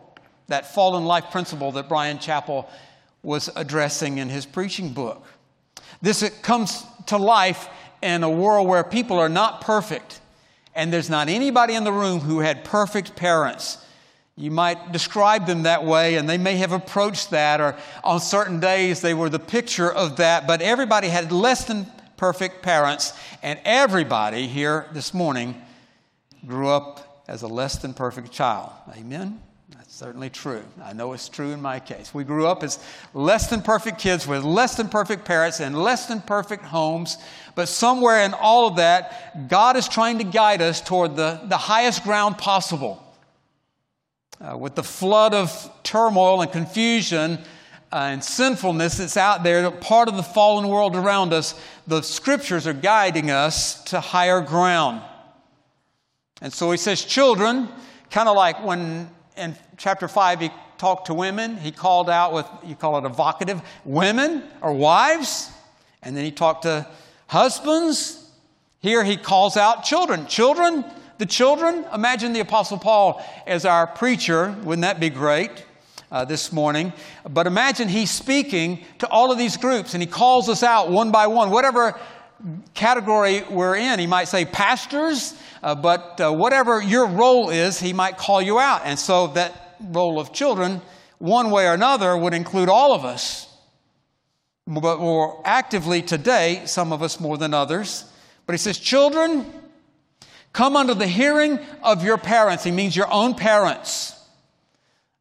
That 0.48 0.74
fallen 0.74 1.06
life 1.06 1.30
principle 1.30 1.72
that 1.72 1.88
Bryan 1.88 2.18
Chapell 2.18 2.68
was 3.22 3.48
addressing 3.56 4.18
in 4.18 4.28
his 4.28 4.44
preaching 4.44 4.92
book. 4.92 5.26
This 6.02 6.22
comes 6.42 6.84
to 7.06 7.16
life 7.16 7.66
in 8.02 8.22
a 8.22 8.30
world 8.30 8.68
where 8.68 8.84
people 8.84 9.18
are 9.18 9.30
not 9.30 9.62
perfect 9.62 10.20
and 10.74 10.92
there's 10.92 11.10
not 11.10 11.28
anybody 11.28 11.74
in 11.74 11.84
the 11.84 11.92
room 11.92 12.20
who 12.20 12.40
had 12.40 12.64
perfect 12.64 13.16
parents. 13.16 13.78
You 14.36 14.50
might 14.50 14.90
describe 14.90 15.46
them 15.46 15.62
that 15.62 15.84
way, 15.84 16.16
and 16.16 16.28
they 16.28 16.38
may 16.38 16.56
have 16.56 16.72
approached 16.72 17.30
that, 17.30 17.60
or 17.60 17.76
on 18.02 18.20
certain 18.20 18.58
days 18.58 19.00
they 19.00 19.14
were 19.14 19.28
the 19.28 19.38
picture 19.38 19.90
of 19.90 20.16
that, 20.16 20.46
but 20.46 20.60
everybody 20.60 21.08
had 21.08 21.30
less 21.30 21.64
than 21.64 21.86
perfect 22.16 22.62
parents, 22.62 23.12
and 23.42 23.60
everybody 23.64 24.48
here 24.48 24.86
this 24.92 25.14
morning 25.14 25.60
grew 26.46 26.68
up 26.68 27.24
as 27.28 27.42
a 27.42 27.48
less 27.48 27.76
than 27.76 27.94
perfect 27.94 28.32
child. 28.32 28.70
Amen? 28.96 29.40
Certainly 29.94 30.30
true. 30.30 30.64
I 30.82 30.92
know 30.92 31.12
it's 31.12 31.28
true 31.28 31.52
in 31.52 31.62
my 31.62 31.78
case. 31.78 32.12
We 32.12 32.24
grew 32.24 32.48
up 32.48 32.64
as 32.64 32.80
less 33.14 33.48
than 33.48 33.62
perfect 33.62 34.00
kids 34.00 34.26
with 34.26 34.42
less 34.42 34.76
than 34.76 34.88
perfect 34.88 35.24
parents 35.24 35.60
and 35.60 35.80
less 35.80 36.06
than 36.06 36.20
perfect 36.20 36.64
homes 36.64 37.16
but 37.54 37.68
somewhere 37.68 38.24
in 38.24 38.34
all 38.34 38.66
of 38.66 38.74
that, 38.78 39.48
God 39.48 39.76
is 39.76 39.86
trying 39.86 40.18
to 40.18 40.24
guide 40.24 40.60
us 40.60 40.80
toward 40.80 41.14
the, 41.14 41.40
the 41.44 41.56
highest 41.56 42.02
ground 42.02 42.38
possible. 42.38 43.00
Uh, 44.40 44.56
with 44.58 44.74
the 44.74 44.82
flood 44.82 45.32
of 45.32 45.70
turmoil 45.84 46.42
and 46.42 46.50
confusion 46.50 47.38
uh, 47.92 48.08
and 48.10 48.24
sinfulness 48.24 48.96
that's 48.96 49.16
out 49.16 49.44
there, 49.44 49.70
part 49.70 50.08
of 50.08 50.16
the 50.16 50.24
fallen 50.24 50.66
world 50.66 50.96
around 50.96 51.32
us, 51.32 51.54
the 51.86 52.02
scriptures 52.02 52.66
are 52.66 52.72
guiding 52.72 53.30
us 53.30 53.84
to 53.84 54.00
higher 54.00 54.40
ground. 54.40 55.02
And 56.42 56.52
so 56.52 56.72
he 56.72 56.78
says, 56.78 57.04
children, 57.04 57.68
kind 58.10 58.28
of 58.28 58.34
like 58.34 58.64
when 58.64 59.08
in 59.36 59.56
chapter 59.76 60.08
5 60.08 60.40
he 60.40 60.50
talked 60.78 61.06
to 61.06 61.14
women, 61.14 61.56
he 61.56 61.70
called 61.70 62.10
out 62.10 62.32
with, 62.32 62.46
you 62.64 62.74
call 62.74 62.98
it 62.98 63.04
evocative, 63.04 63.62
women 63.84 64.42
or 64.60 64.72
wives. 64.72 65.50
And 66.02 66.16
then 66.16 66.24
he 66.24 66.30
talked 66.30 66.62
to 66.62 66.86
Husbands, 67.26 68.20
here 68.80 69.02
he 69.02 69.16
calls 69.16 69.56
out 69.56 69.82
children. 69.82 70.26
Children, 70.26 70.84
the 71.18 71.26
children, 71.26 71.86
imagine 71.92 72.32
the 72.32 72.40
Apostle 72.40 72.78
Paul 72.78 73.24
as 73.46 73.64
our 73.64 73.86
preacher. 73.86 74.54
Wouldn't 74.62 74.82
that 74.82 75.00
be 75.00 75.10
great? 75.10 75.64
Uh, 76.12 76.24
this 76.24 76.52
morning. 76.52 76.92
But 77.28 77.48
imagine 77.48 77.88
he's 77.88 78.10
speaking 78.10 78.84
to 78.98 79.08
all 79.08 79.32
of 79.32 79.38
these 79.38 79.56
groups 79.56 79.94
and 79.94 80.02
he 80.02 80.06
calls 80.06 80.48
us 80.48 80.62
out 80.62 80.88
one 80.88 81.10
by 81.10 81.26
one, 81.26 81.50
whatever 81.50 81.98
category 82.74 83.42
we're 83.50 83.74
in. 83.74 83.98
He 83.98 84.06
might 84.06 84.28
say 84.28 84.44
pastors, 84.44 85.34
uh, 85.62 85.74
but 85.74 86.20
uh, 86.20 86.30
whatever 86.32 86.80
your 86.80 87.06
role 87.06 87.50
is, 87.50 87.80
he 87.80 87.92
might 87.92 88.16
call 88.16 88.40
you 88.40 88.60
out. 88.60 88.82
And 88.84 88.96
so 88.96 89.28
that 89.28 89.63
role 89.80 90.18
of 90.20 90.32
children, 90.32 90.80
one 91.18 91.50
way 91.50 91.66
or 91.66 91.74
another, 91.74 92.16
would 92.16 92.34
include 92.34 92.68
all 92.68 92.94
of 92.94 93.04
us. 93.04 93.48
But 94.66 94.98
more 94.98 95.42
actively 95.44 96.02
today, 96.02 96.62
some 96.64 96.92
of 96.92 97.02
us 97.02 97.20
more 97.20 97.36
than 97.36 97.52
others. 97.52 98.04
But 98.46 98.54
he 98.54 98.58
says, 98.58 98.78
Children, 98.78 99.46
come 100.52 100.76
under 100.76 100.94
the 100.94 101.06
hearing 101.06 101.58
of 101.82 102.02
your 102.02 102.18
parents. 102.18 102.64
He 102.64 102.70
means 102.70 102.96
your 102.96 103.10
own 103.12 103.34
parents. 103.34 104.14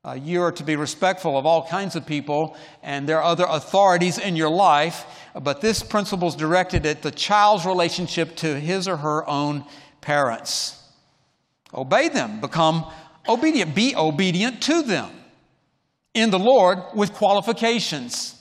Uh, 0.05 0.13
you 0.22 0.41
are 0.41 0.51
to 0.51 0.63
be 0.65 0.75
respectful 0.75 1.38
of 1.38 1.45
all 1.45 1.65
kinds 1.65 1.95
of 1.95 2.05
people, 2.05 2.57
and 2.81 3.07
there 3.07 3.19
are 3.19 3.24
other 3.24 3.45
authorities 3.48 4.17
in 4.17 4.36
your 4.36 4.50
life, 4.50 5.05
but 5.41 5.62
this 5.62 5.81
principle 5.81 6.27
is 6.27 6.36
directed 6.36 6.86
at 6.86 7.01
the 7.01 7.12
child's 7.12 7.65
relationship 7.65 8.36
to 8.36 8.60
his 8.60 8.86
or 8.86 8.98
her 8.98 9.29
own 9.29 9.63
parents. 10.01 10.77
Obey 11.74 12.10
them, 12.10 12.41
become 12.41 12.86
obedient, 13.27 13.75
be 13.75 13.96
obedient 13.96 14.62
to 14.63 14.82
them 14.82 15.12
in 16.13 16.30
the 16.30 16.39
Lord 16.39 16.80
with 16.94 17.13
qualifications. 17.13 18.39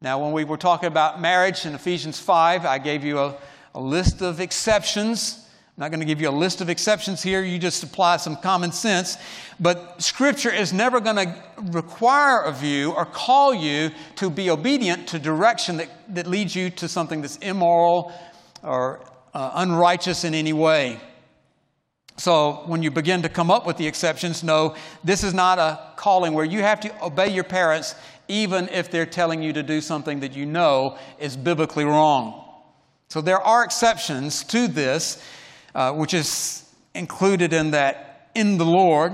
Now, 0.00 0.22
when 0.22 0.32
we 0.32 0.44
were 0.44 0.56
talking 0.56 0.86
about 0.86 1.20
marriage 1.20 1.66
in 1.66 1.74
Ephesians 1.74 2.18
5, 2.20 2.64
I 2.64 2.78
gave 2.78 3.04
you 3.04 3.18
a, 3.18 3.36
a 3.74 3.80
list 3.80 4.22
of 4.22 4.40
exceptions 4.40 5.48
I'm 5.78 5.82
not 5.82 5.90
going 5.92 6.00
to 6.00 6.06
give 6.06 6.20
you 6.20 6.28
a 6.28 6.30
list 6.30 6.60
of 6.60 6.68
exceptions 6.68 7.22
here. 7.22 7.40
You 7.40 7.56
just 7.56 7.84
apply 7.84 8.16
some 8.16 8.34
common 8.34 8.72
sense. 8.72 9.16
But 9.60 10.02
Scripture 10.02 10.52
is 10.52 10.72
never 10.72 10.98
going 10.98 11.14
to 11.14 11.34
require 11.66 12.42
of 12.42 12.64
you 12.64 12.90
or 12.90 13.06
call 13.06 13.54
you 13.54 13.92
to 14.16 14.28
be 14.28 14.50
obedient 14.50 15.06
to 15.10 15.20
direction 15.20 15.76
that, 15.76 15.88
that 16.16 16.26
leads 16.26 16.56
you 16.56 16.70
to 16.70 16.88
something 16.88 17.20
that's 17.20 17.36
immoral 17.36 18.12
or 18.64 18.98
uh, 19.32 19.52
unrighteous 19.54 20.24
in 20.24 20.34
any 20.34 20.52
way. 20.52 20.98
So 22.18 22.64
when 22.66 22.82
you 22.82 22.90
begin 22.90 23.22
to 23.22 23.28
come 23.28 23.50
up 23.50 23.66
with 23.66 23.76
the 23.76 23.86
exceptions, 23.86 24.42
no, 24.42 24.74
this 25.02 25.24
is 25.24 25.32
not 25.32 25.58
a 25.58 25.80
calling 25.96 26.34
where 26.34 26.44
you 26.44 26.60
have 26.60 26.80
to 26.80 27.04
obey 27.04 27.32
your 27.32 27.44
parents 27.44 27.94
even 28.28 28.68
if 28.68 28.90
they're 28.90 29.06
telling 29.06 29.42
you 29.42 29.54
to 29.54 29.62
do 29.62 29.80
something 29.80 30.20
that 30.20 30.34
you 30.34 30.44
know 30.44 30.98
is 31.18 31.36
biblically 31.36 31.84
wrong. 31.84 32.44
So 33.08 33.22
there 33.22 33.40
are 33.40 33.64
exceptions 33.64 34.44
to 34.44 34.68
this. 34.68 35.22
Uh, 35.78 35.92
which 35.92 36.12
is 36.12 36.68
included 36.92 37.52
in 37.52 37.70
that 37.70 38.30
in 38.34 38.58
the 38.58 38.64
Lord. 38.64 39.12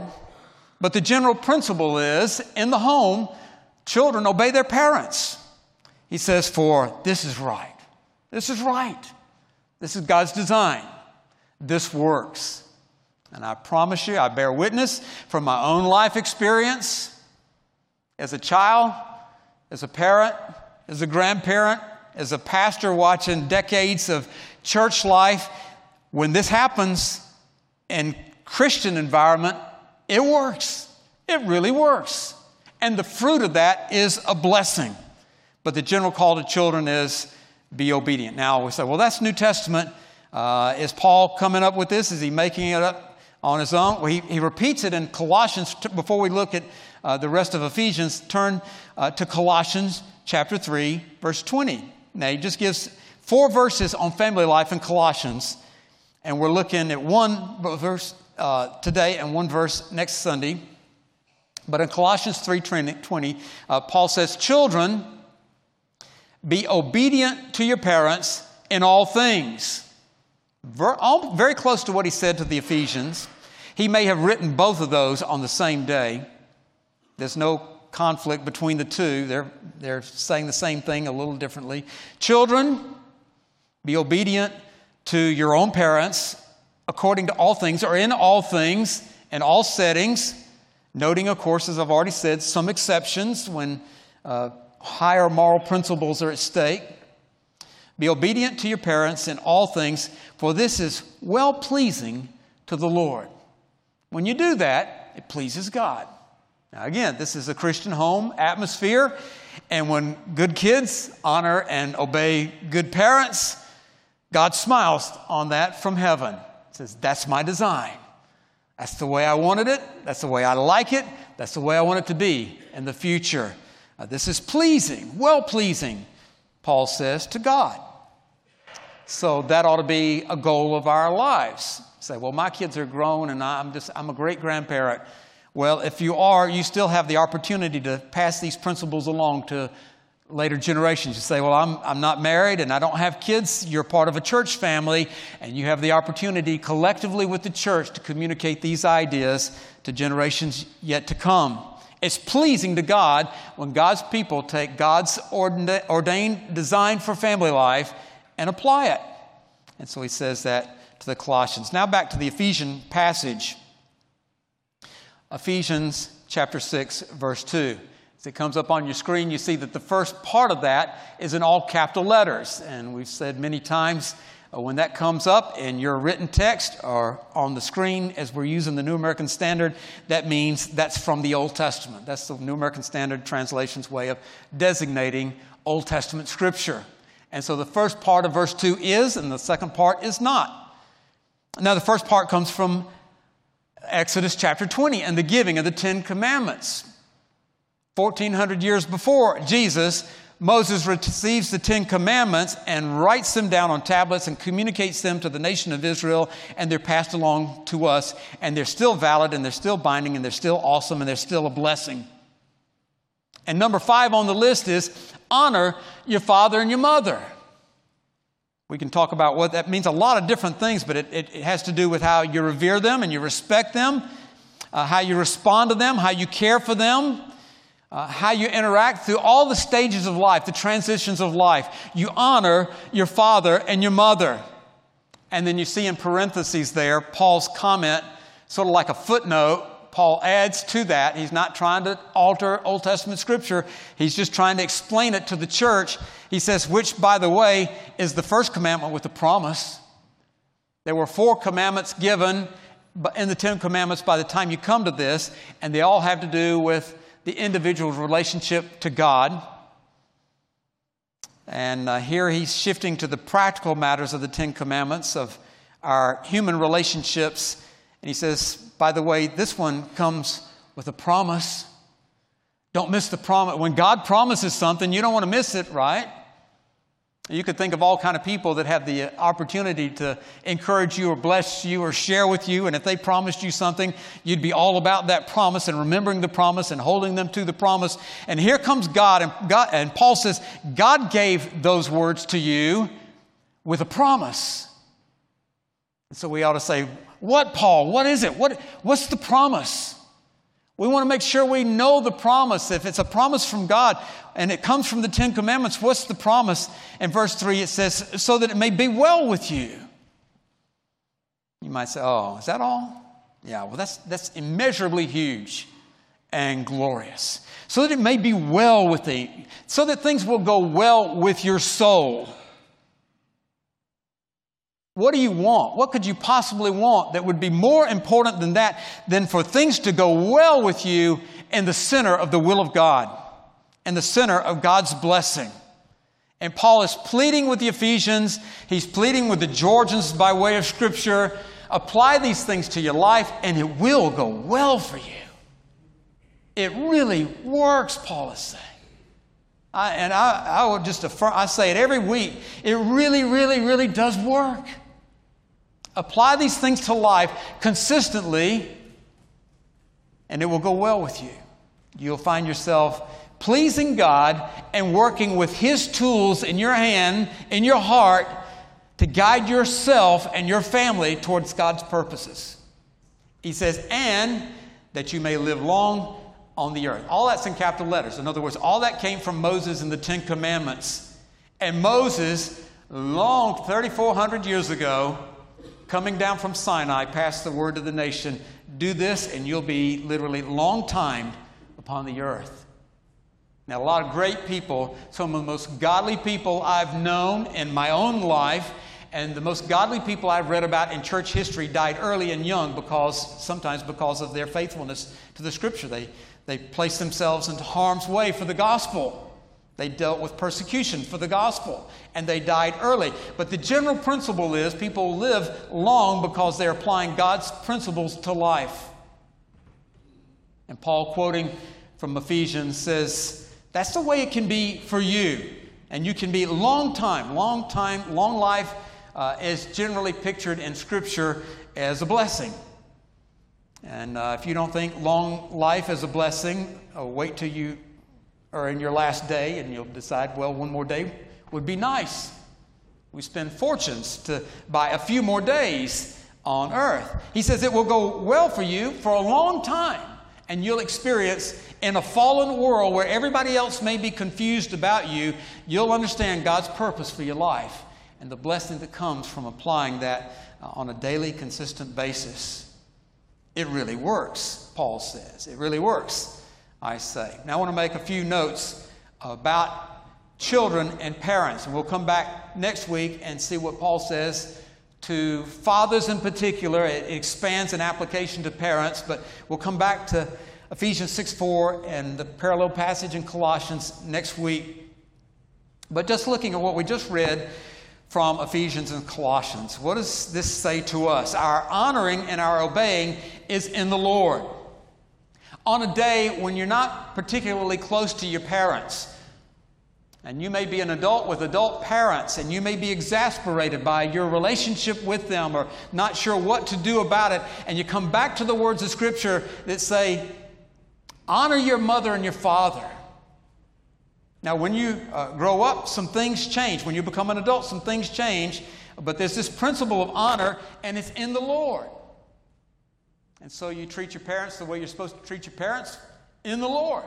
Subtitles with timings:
[0.80, 3.28] But the general principle is in the home,
[3.84, 5.36] children obey their parents.
[6.08, 7.76] He says, For this is right.
[8.30, 9.12] This is right.
[9.78, 10.84] This is God's design.
[11.60, 12.63] This works.
[13.34, 17.10] And I promise you, I bear witness from my own life experience
[18.16, 18.94] as a child,
[19.72, 20.36] as a parent,
[20.86, 21.80] as a grandparent,
[22.14, 24.28] as a pastor watching decades of
[24.62, 25.48] church life
[26.12, 27.20] when this happens
[27.88, 28.14] in
[28.44, 29.56] Christian environment,
[30.06, 30.88] it works.
[31.28, 32.34] It really works.
[32.80, 34.94] And the fruit of that is a blessing.
[35.64, 37.34] But the general call to children is
[37.74, 38.36] be obedient.
[38.36, 39.90] Now we say, well, that's New Testament.
[40.32, 42.12] Uh, is Paul coming up with this?
[42.12, 43.13] Is he making it up
[43.44, 44.00] on his own?
[44.00, 45.74] Well, he, he repeats it in Colossians.
[45.94, 46.64] Before we look at
[47.04, 48.60] uh, the rest of Ephesians, turn
[48.96, 51.92] uh, to Colossians chapter 3, verse 20.
[52.14, 52.88] Now, he just gives
[53.20, 55.58] four verses on family life in Colossians
[56.24, 60.60] and we're looking at one verse uh, today and one verse next Sunday.
[61.68, 65.04] But in Colossians 3:20, uh, Paul says, "Children,
[66.46, 69.82] be obedient to your parents in all things."
[70.64, 73.28] Very close to what he said to the Ephesians.
[73.74, 76.26] He may have written both of those on the same day.
[77.16, 77.58] There's no
[77.90, 79.26] conflict between the two.
[79.26, 79.50] They're,
[79.80, 81.84] they're saying the same thing a little differently.
[82.18, 82.80] Children,
[83.84, 84.52] be obedient
[85.06, 86.36] to your own parents
[86.88, 89.02] according to all things or in all things
[89.34, 90.32] in all settings,
[90.94, 93.80] noting, of course, as I've already said, some exceptions when
[94.24, 94.50] uh,
[94.80, 96.84] higher moral principles are at stake.
[97.98, 102.28] Be obedient to your parents in all things, for this is well pleasing
[102.68, 103.26] to the Lord.
[104.14, 106.06] When you do that, it pleases God.
[106.72, 109.18] Now, again, this is a Christian home atmosphere,
[109.70, 113.56] and when good kids honor and obey good parents,
[114.32, 116.36] God smiles on that from heaven.
[116.70, 117.90] Says, That's my design.
[118.78, 119.80] That's the way I wanted it.
[120.04, 121.04] That's the way I like it.
[121.36, 123.52] That's the way I want it to be in the future.
[123.98, 126.06] Uh, this is pleasing, well pleasing,
[126.62, 127.80] Paul says, to God.
[129.06, 131.82] So that ought to be a goal of our lives.
[132.04, 135.00] Say, well, my kids are grown and I'm just, I'm a great grandparent.
[135.54, 139.70] Well, if you are, you still have the opportunity to pass these principles along to
[140.28, 141.16] later generations.
[141.16, 143.64] You say, Well, I'm, I'm not married and I don't have kids.
[143.66, 145.08] You're part of a church family,
[145.40, 150.66] and you have the opportunity collectively with the church to communicate these ideas to generations
[150.82, 151.58] yet to come.
[152.02, 157.94] It's pleasing to God when God's people take God's ordained design for family life
[158.36, 159.00] and apply it.
[159.78, 161.72] And so he says that to the Colossians.
[161.72, 163.56] Now back to the Ephesian passage.
[165.30, 167.78] Ephesians chapter 6, verse 2.
[168.18, 171.16] As it comes up on your screen, you see that the first part of that
[171.18, 172.62] is in all capital letters.
[172.62, 174.14] And we've said many times
[174.54, 178.46] uh, when that comes up in your written text or on the screen as we're
[178.46, 179.74] using the New American Standard,
[180.08, 182.06] that means that's from the Old Testament.
[182.06, 184.16] That's the New American Standard translation's way of
[184.56, 185.34] designating
[185.66, 186.82] Old Testament scripture.
[187.30, 190.63] And so the first part of verse 2 is, and the second part is not.
[191.60, 192.86] Now, the first part comes from
[193.86, 196.84] Exodus chapter 20 and the giving of the Ten Commandments.
[197.94, 204.26] 1400 years before Jesus, Moses receives the Ten Commandments and writes them down on tablets
[204.26, 208.56] and communicates them to the nation of Israel, and they're passed along to us, and
[208.56, 211.50] they're still valid, and they're still binding, and they're still awesome, and they're still a
[211.50, 212.04] blessing.
[213.46, 217.22] And number five on the list is honor your father and your mother.
[218.74, 221.28] We can talk about what that means a lot of different things, but it, it,
[221.32, 224.02] it has to do with how you revere them and you respect them,
[224.72, 227.20] uh, how you respond to them, how you care for them,
[227.92, 231.68] uh, how you interact through all the stages of life, the transitions of life.
[231.94, 234.42] You honor your father and your mother.
[235.30, 238.02] And then you see in parentheses there Paul's comment,
[238.48, 239.64] sort of like a footnote.
[239.94, 241.16] Paul adds to that.
[241.16, 245.36] He's not trying to alter Old Testament scripture, he's just trying to explain it to
[245.36, 245.98] the church.
[246.30, 249.78] He says, which, by the way, is the first commandment with a promise.
[250.82, 252.48] There were four commandments given
[253.14, 255.30] in the Ten Commandments by the time you come to this,
[255.62, 259.40] and they all have to do with the individual's relationship to God.
[261.46, 265.38] And uh, here he's shifting to the practical matters of the Ten Commandments of
[265.84, 267.63] our human relationships.
[268.04, 270.46] And he says, by the way, this one comes
[270.76, 271.64] with a promise.
[272.74, 273.56] Don't miss the promise.
[273.56, 276.06] When God promises something, you don't want to miss it, right?
[277.30, 281.08] You could think of all kind of people that have the opportunity to encourage you
[281.08, 282.66] or bless you or share with you.
[282.66, 286.28] And if they promised you something, you'd be all about that promise and remembering the
[286.28, 287.96] promise and holding them to the promise.
[288.28, 290.42] And here comes God, and, God, and Paul says,
[290.74, 292.90] God gave those words to you
[293.64, 294.68] with a promise.
[296.10, 296.86] And so we ought to say,
[297.24, 297.90] What, Paul?
[297.90, 298.36] What is it?
[298.36, 299.94] What, what's the promise?
[300.76, 302.70] We want to make sure we know the promise.
[302.70, 303.96] If it's a promise from God
[304.34, 306.68] and it comes from the Ten Commandments, what's the promise?
[307.00, 309.70] In verse 3, it says, so that it may be well with you.
[311.62, 312.92] You might say, oh, is that all?
[313.42, 315.66] Yeah, well, that's, that's immeasurably huge
[316.30, 317.40] and glorious.
[317.68, 321.42] So that it may be well with thee, so that things will go well with
[321.42, 322.28] your soul.
[324.94, 325.76] What do you want?
[325.76, 329.80] What could you possibly want that would be more important than that, than for things
[329.80, 331.20] to go well with you
[331.52, 333.08] in the center of the will of God,
[333.84, 335.50] in the center of God's blessing?
[336.40, 340.64] And Paul is pleading with the Ephesians, he's pleading with the Georgians by way of
[340.64, 341.36] Scripture.
[341.70, 345.24] Apply these things to your life, and it will go well for you.
[346.54, 348.62] It really works, Paul is saying.
[349.72, 352.34] I, and I, I just affirm, I say it every week.
[352.62, 354.64] It really, really, really does work.
[355.96, 357.30] Apply these things to life
[357.60, 358.68] consistently,
[360.28, 361.30] and it will go well with you.
[361.96, 363.00] You'll find yourself
[363.38, 368.26] pleasing God and working with His tools in your hand, in your heart,
[368.98, 372.56] to guide yourself and your family towards God's purposes.
[373.42, 374.42] He says, and
[374.94, 376.20] that you may live long
[376.56, 377.04] on the earth.
[377.08, 378.18] All that's in capital letters.
[378.18, 381.16] In other words, all that came from Moses and the Ten Commandments.
[381.60, 385.18] And Moses, long 3,400 years ago,
[385.94, 388.40] coming down from Sinai, passed the word to the nation
[388.78, 391.32] do this, and you'll be literally long timed
[391.78, 392.66] upon the earth.
[393.68, 397.72] Now, a lot of great people, some of the most godly people I've known in
[397.72, 398.72] my own life,
[399.12, 402.74] and the most godly people I've read about in church history died early and young
[402.74, 405.86] because sometimes because of their faithfulness to the scripture.
[405.86, 406.08] They,
[406.46, 409.23] they placed themselves into harm's way for the gospel.
[409.76, 413.12] They dealt with persecution for the gospel and they died early.
[413.36, 418.90] But the general principle is people live long because they're applying God's principles to life.
[420.68, 421.50] And Paul, quoting
[421.98, 425.50] from Ephesians, says, That's the way it can be for you.
[425.90, 428.72] And you can be long time, long time, long life
[429.14, 431.42] uh, is generally pictured in Scripture
[431.76, 432.52] as a blessing.
[433.82, 437.76] And uh, if you don't think long life is a blessing, uh, wait till you
[438.54, 441.10] or in your last day, and you'll decide, well, one more day
[441.50, 442.30] would be nice.
[443.10, 447.22] We spend fortunes to buy a few more days on earth.
[447.34, 450.00] He says it will go well for you for a long time,
[450.48, 455.34] and you'll experience in a fallen world where everybody else may be confused about you,
[455.66, 457.82] you'll understand God's purpose for your life
[458.20, 462.72] and the blessing that comes from applying that uh, on a daily, consistent basis.
[463.56, 465.48] It really works, Paul says.
[465.48, 466.40] It really works.
[466.84, 467.34] I say.
[467.46, 468.90] Now, I want to make a few notes
[469.22, 474.60] about children and parents, and we'll come back next week and see what Paul says
[475.00, 476.84] to fathers in particular.
[476.84, 480.28] It expands an application to parents, but we'll come back to
[480.70, 484.92] Ephesians 6 4 and the parallel passage in Colossians next week.
[485.90, 487.48] But just looking at what we just read
[488.10, 491.34] from Ephesians and Colossians, what does this say to us?
[491.34, 493.16] Our honoring and our obeying
[493.48, 494.42] is in the Lord
[495.66, 499.10] on a day when you're not particularly close to your parents.
[500.26, 504.04] And you may be an adult with adult parents, and you may be exasperated by
[504.04, 507.42] your relationship with them or not sure what to do about it.
[507.66, 510.26] And you come back to the words of Scripture that say,
[511.28, 512.86] Honor your mother and your father.
[514.42, 516.84] Now, when you uh, grow up, some things change.
[516.84, 518.62] When you become an adult, some things change.
[519.00, 521.86] But there's this principle of honor, and it's in the Lord.
[523.44, 525.98] And so you treat your parents the way you're supposed to treat your parents
[526.44, 527.04] in the Lord.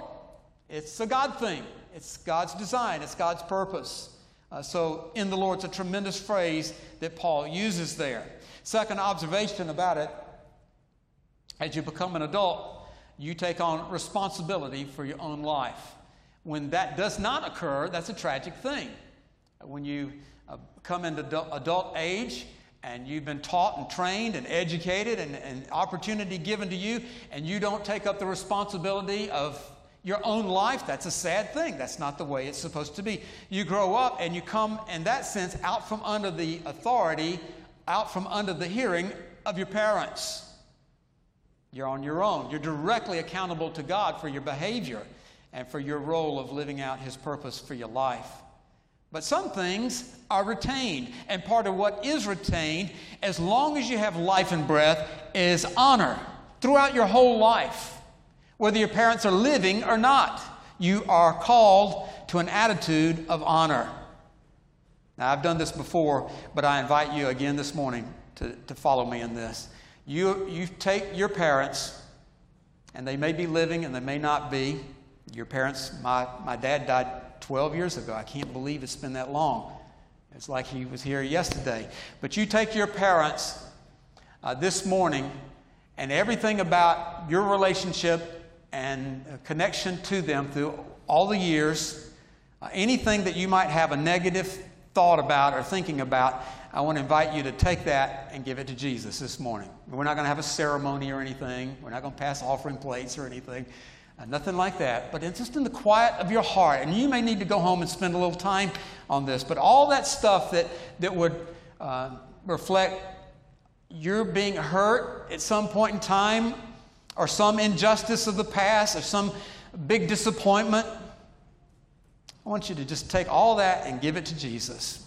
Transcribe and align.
It's 0.70 1.00
a 1.00 1.08
God 1.08 1.40
thing, 1.40 1.64
it's 1.96 2.18
God's 2.18 2.54
design, 2.54 3.02
it's 3.02 3.16
God's 3.16 3.42
purpose. 3.42 4.16
Uh, 4.52 4.62
so, 4.62 5.10
in 5.16 5.32
the 5.32 5.36
Lord, 5.36 5.58
it's 5.58 5.66
a 5.66 5.68
tremendous 5.68 6.22
phrase 6.22 6.76
that 7.00 7.16
Paul 7.16 7.48
uses 7.48 7.98
there. 7.98 8.24
Second 8.62 9.00
observation 9.00 9.72
about 9.72 9.98
it 9.98 10.12
as 11.60 11.76
you 11.76 11.82
become 11.82 12.16
an 12.16 12.22
adult, 12.22 12.88
you 13.18 13.34
take 13.34 13.60
on 13.60 13.90
responsibility 13.90 14.84
for 14.84 15.06
your 15.06 15.20
own 15.20 15.42
life. 15.42 15.96
When 16.44 16.70
that 16.70 16.98
does 16.98 17.18
not 17.18 17.48
occur, 17.48 17.90
that's 17.90 18.10
a 18.10 18.14
tragic 18.14 18.54
thing. 18.58 18.90
When 19.64 19.84
you 19.84 20.14
uh, 20.48 20.58
come 20.84 21.04
into 21.04 21.52
adult 21.52 21.94
age, 21.98 22.46
and 22.88 23.06
you've 23.06 23.26
been 23.26 23.42
taught 23.42 23.78
and 23.78 23.90
trained 23.90 24.36
and 24.36 24.48
educated 24.48 25.20
and, 25.20 25.36
and 25.36 25.66
opportunity 25.72 26.38
given 26.38 26.70
to 26.70 26.76
you, 26.76 27.02
and 27.32 27.46
you 27.46 27.60
don't 27.60 27.84
take 27.84 28.08
up 28.08 28.18
the 28.18 28.26
responsibility 28.26 29.30
of 29.30 29.62
your 30.04 30.20
own 30.24 30.48
life, 30.48 30.88
that's 30.88 31.06
a 31.06 31.12
sad 31.12 31.54
thing. 31.54 31.78
That's 31.78 32.00
not 32.00 32.18
the 32.18 32.24
way 32.24 32.48
it's 32.48 32.58
supposed 32.58 32.96
to 32.96 33.04
be. 33.04 33.22
You 33.50 33.66
grow 33.66 33.94
up 33.94 34.18
and 34.22 34.34
you 34.34 34.42
come, 34.42 34.80
in 34.94 35.04
that 35.04 35.26
sense, 35.26 35.58
out 35.64 35.90
from 35.90 36.02
under 36.04 36.32
the 36.32 36.62
authority, 36.66 37.42
out 37.90 38.14
from 38.14 38.26
under 38.28 38.54
the 38.54 38.68
hearing 38.68 39.12
of 39.46 39.58
your 39.58 39.68
parents. 39.68 40.50
You're 41.74 41.88
on 41.88 42.04
your 42.04 42.24
own. 42.24 42.50
You're 42.50 42.60
directly 42.62 43.20
accountable 43.20 43.70
to 43.72 43.84
God 43.84 44.22
for 44.22 44.30
your 44.30 44.42
behavior 44.42 45.02
and 45.52 45.68
for 45.68 45.82
your 45.82 46.00
role 46.00 46.40
of 46.40 46.54
living 46.54 46.80
out 46.80 47.00
His 47.00 47.18
purpose 47.18 47.60
for 47.60 47.74
your 47.74 47.90
life. 47.90 48.32
But 49.12 49.24
some 49.24 49.52
things 49.52 50.16
are 50.30 50.44
retained, 50.44 51.10
and 51.30 51.44
part 51.44 51.68
of 51.68 51.76
what 51.76 52.06
is 52.06 52.28
retained, 52.28 52.92
as 53.24 53.40
long 53.40 53.78
as 53.78 53.90
you 53.90 53.98
have 53.98 54.18
life 54.18 54.52
and 54.52 54.68
breath, 54.68 55.10
is 55.34 55.66
honor 55.78 56.20
throughout 56.60 56.94
your 56.94 57.06
whole 57.06 57.38
life 57.38 57.94
whether 58.58 58.80
your 58.80 58.88
parents 58.88 59.26
are 59.26 59.32
living 59.32 59.84
or 59.84 59.98
not. 59.98 60.42
You 60.80 61.04
are 61.08 61.34
called 61.34 62.10
to 62.30 62.40
an 62.40 62.50
attitude 62.50 63.26
of 63.30 63.42
honor. 63.44 63.90
Now, 65.18 65.32
I've 65.32 65.42
done 65.42 65.58
this 65.58 65.72
before, 65.72 66.30
but 66.54 66.66
I 66.66 66.82
invite 66.82 67.14
you 67.14 67.28
again 67.28 67.56
this 67.56 67.74
morning 67.74 68.12
to, 68.36 68.56
to 68.68 68.76
follow 68.76 69.06
me 69.06 69.22
in 69.22 69.34
this. 69.34 69.70
You, 70.06 70.48
you 70.48 70.68
take 70.80 71.18
your 71.18 71.30
parents, 71.30 72.00
and 72.94 73.08
they 73.08 73.18
may 73.18 73.34
be 73.34 73.48
living 73.48 73.86
and 73.86 73.94
they 73.94 74.00
may 74.00 74.18
not 74.18 74.52
be. 74.52 74.80
Your 75.34 75.46
parents, 75.46 75.92
my, 76.02 76.28
my 76.46 76.56
dad 76.56 76.88
died 76.88 77.08
12 77.42 77.76
years 77.76 77.98
ago. 77.98 78.14
I 78.14 78.24
can't 78.24 78.52
believe 78.54 78.84
it's 78.84 78.96
been 78.96 79.14
that 79.14 79.32
long. 79.32 79.74
It's 80.36 80.50
like 80.50 80.68
he 80.68 80.86
was 80.86 81.02
here 81.02 81.22
yesterday. 81.22 81.88
But 82.22 82.38
you 82.38 82.46
take 82.46 82.76
your 82.76 82.88
parents 82.88 83.66
uh, 84.44 84.54
this 84.54 84.86
morning, 84.86 85.32
and 85.98 86.12
everything 86.12 86.60
about 86.60 87.30
your 87.30 87.44
relationship 87.44 88.46
and 88.72 89.26
connection 89.44 90.02
to 90.04 90.22
them 90.22 90.48
through 90.50 90.78
all 91.08 91.28
the 91.28 91.38
years. 91.38 92.12
Uh, 92.62 92.70
anything 92.72 93.24
that 93.24 93.36
you 93.36 93.48
might 93.48 93.70
have 93.70 93.92
a 93.92 93.98
negative 93.98 94.64
thought 94.94 95.20
about 95.20 95.54
or 95.54 95.64
thinking 95.64 96.02
about, 96.02 96.44
I 96.74 96.82
want 96.82 96.98
to 96.98 97.02
invite 97.02 97.34
you 97.34 97.44
to 97.44 97.52
take 97.52 97.86
that 97.86 98.30
and 98.32 98.46
give 98.46 98.60
it 98.60 98.68
to 98.68 98.76
Jesus 98.76 99.20
this 99.20 99.40
morning. 99.40 99.70
We're 99.90 100.04
not 100.04 100.16
going 100.16 100.26
to 100.26 100.30
have 100.30 100.40
a 100.40 100.44
ceremony 100.44 101.12
or 101.12 101.22
anything. 101.22 101.76
We're 101.82 101.90
not 101.90 102.02
going 102.02 102.14
to 102.14 102.20
pass 102.20 102.44
offering 102.44 102.78
plates 102.78 103.18
or 103.18 103.26
anything. 103.26 103.66
Nothing 104.26 104.58
like 104.58 104.80
that. 104.80 105.12
But 105.12 105.24
it's 105.24 105.38
just 105.38 105.56
in 105.56 105.64
the 105.64 105.70
quiet 105.70 106.14
of 106.16 106.32
your 106.32 106.42
heart. 106.42 106.82
And 106.82 106.94
you 106.94 107.08
may 107.08 107.22
need 107.22 107.40
to 107.40 107.46
go 107.46 107.60
home 107.60 107.82
and 107.82 107.90
spend 107.90 108.16
a 108.16 108.18
little 108.18 108.34
time 108.34 108.72
on 109.10 109.26
this. 109.26 109.44
But 109.44 109.58
all 109.58 109.88
that 109.90 110.08
stuff 110.08 110.52
that, 110.52 110.68
that 111.00 111.16
would 111.16 111.48
uh, 111.80 112.12
reflect 112.46 113.02
you're 113.90 114.26
being 114.26 114.56
hurt 114.56 115.32
at 115.32 115.42
some 115.42 115.68
point 115.68 115.94
in 115.94 116.00
time 116.00 116.54
or 117.16 117.28
some 117.28 117.60
injustice 117.60 118.28
of 118.28 118.36
the 118.36 118.44
past 118.44 118.98
or 118.98 119.02
some 119.02 119.32
big 119.88 120.08
disappointment. 120.08 120.86
I 122.46 122.50
want 122.50 122.70
you 122.70 122.76
to 122.76 122.86
just 122.86 123.10
take 123.10 123.30
all 123.30 123.58
that 123.58 123.86
and 123.86 124.02
give 124.02 124.18
it 124.18 124.26
to 124.26 124.38
Jesus. 124.38 125.06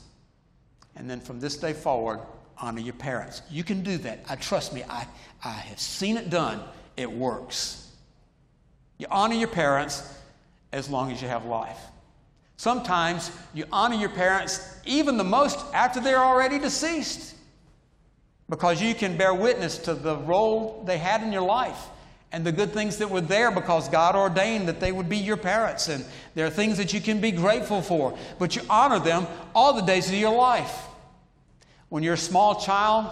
And 0.96 1.08
then 1.08 1.20
from 1.20 1.40
this 1.40 1.56
day 1.56 1.72
forward, 1.72 2.20
honor 2.58 2.80
your 2.80 2.94
parents. 2.94 3.42
You 3.50 3.64
can 3.64 3.82
do 3.82 3.96
that. 3.98 4.20
I 4.28 4.36
trust 4.36 4.72
me, 4.72 4.82
I, 4.88 5.06
I 5.44 5.50
have 5.52 5.80
seen 5.80 6.16
it 6.16 6.30
done. 6.30 6.62
It 6.96 7.10
works. 7.10 7.79
You 9.00 9.06
honor 9.10 9.34
your 9.34 9.48
parents 9.48 10.06
as 10.72 10.90
long 10.90 11.10
as 11.10 11.22
you 11.22 11.28
have 11.28 11.46
life. 11.46 11.78
Sometimes 12.58 13.32
you 13.54 13.64
honor 13.72 13.94
your 13.94 14.10
parents 14.10 14.76
even 14.84 15.16
the 15.16 15.24
most 15.24 15.58
after 15.72 16.00
they're 16.00 16.18
already 16.18 16.58
deceased 16.58 17.34
because 18.50 18.82
you 18.82 18.94
can 18.94 19.16
bear 19.16 19.32
witness 19.32 19.78
to 19.78 19.94
the 19.94 20.18
role 20.18 20.84
they 20.86 20.98
had 20.98 21.22
in 21.22 21.32
your 21.32 21.40
life 21.40 21.78
and 22.30 22.44
the 22.44 22.52
good 22.52 22.74
things 22.74 22.98
that 22.98 23.08
were 23.08 23.22
there 23.22 23.50
because 23.50 23.88
God 23.88 24.16
ordained 24.16 24.68
that 24.68 24.80
they 24.80 24.92
would 24.92 25.08
be 25.08 25.16
your 25.16 25.38
parents. 25.38 25.88
And 25.88 26.04
there 26.34 26.44
are 26.44 26.50
things 26.50 26.76
that 26.76 26.92
you 26.92 27.00
can 27.00 27.22
be 27.22 27.32
grateful 27.32 27.80
for, 27.80 28.18
but 28.38 28.54
you 28.54 28.60
honor 28.68 28.98
them 28.98 29.26
all 29.54 29.72
the 29.72 29.80
days 29.80 30.08
of 30.08 30.14
your 30.14 30.36
life. 30.36 30.78
When 31.88 32.02
you're 32.02 32.14
a 32.14 32.18
small 32.18 32.60
child, 32.60 33.10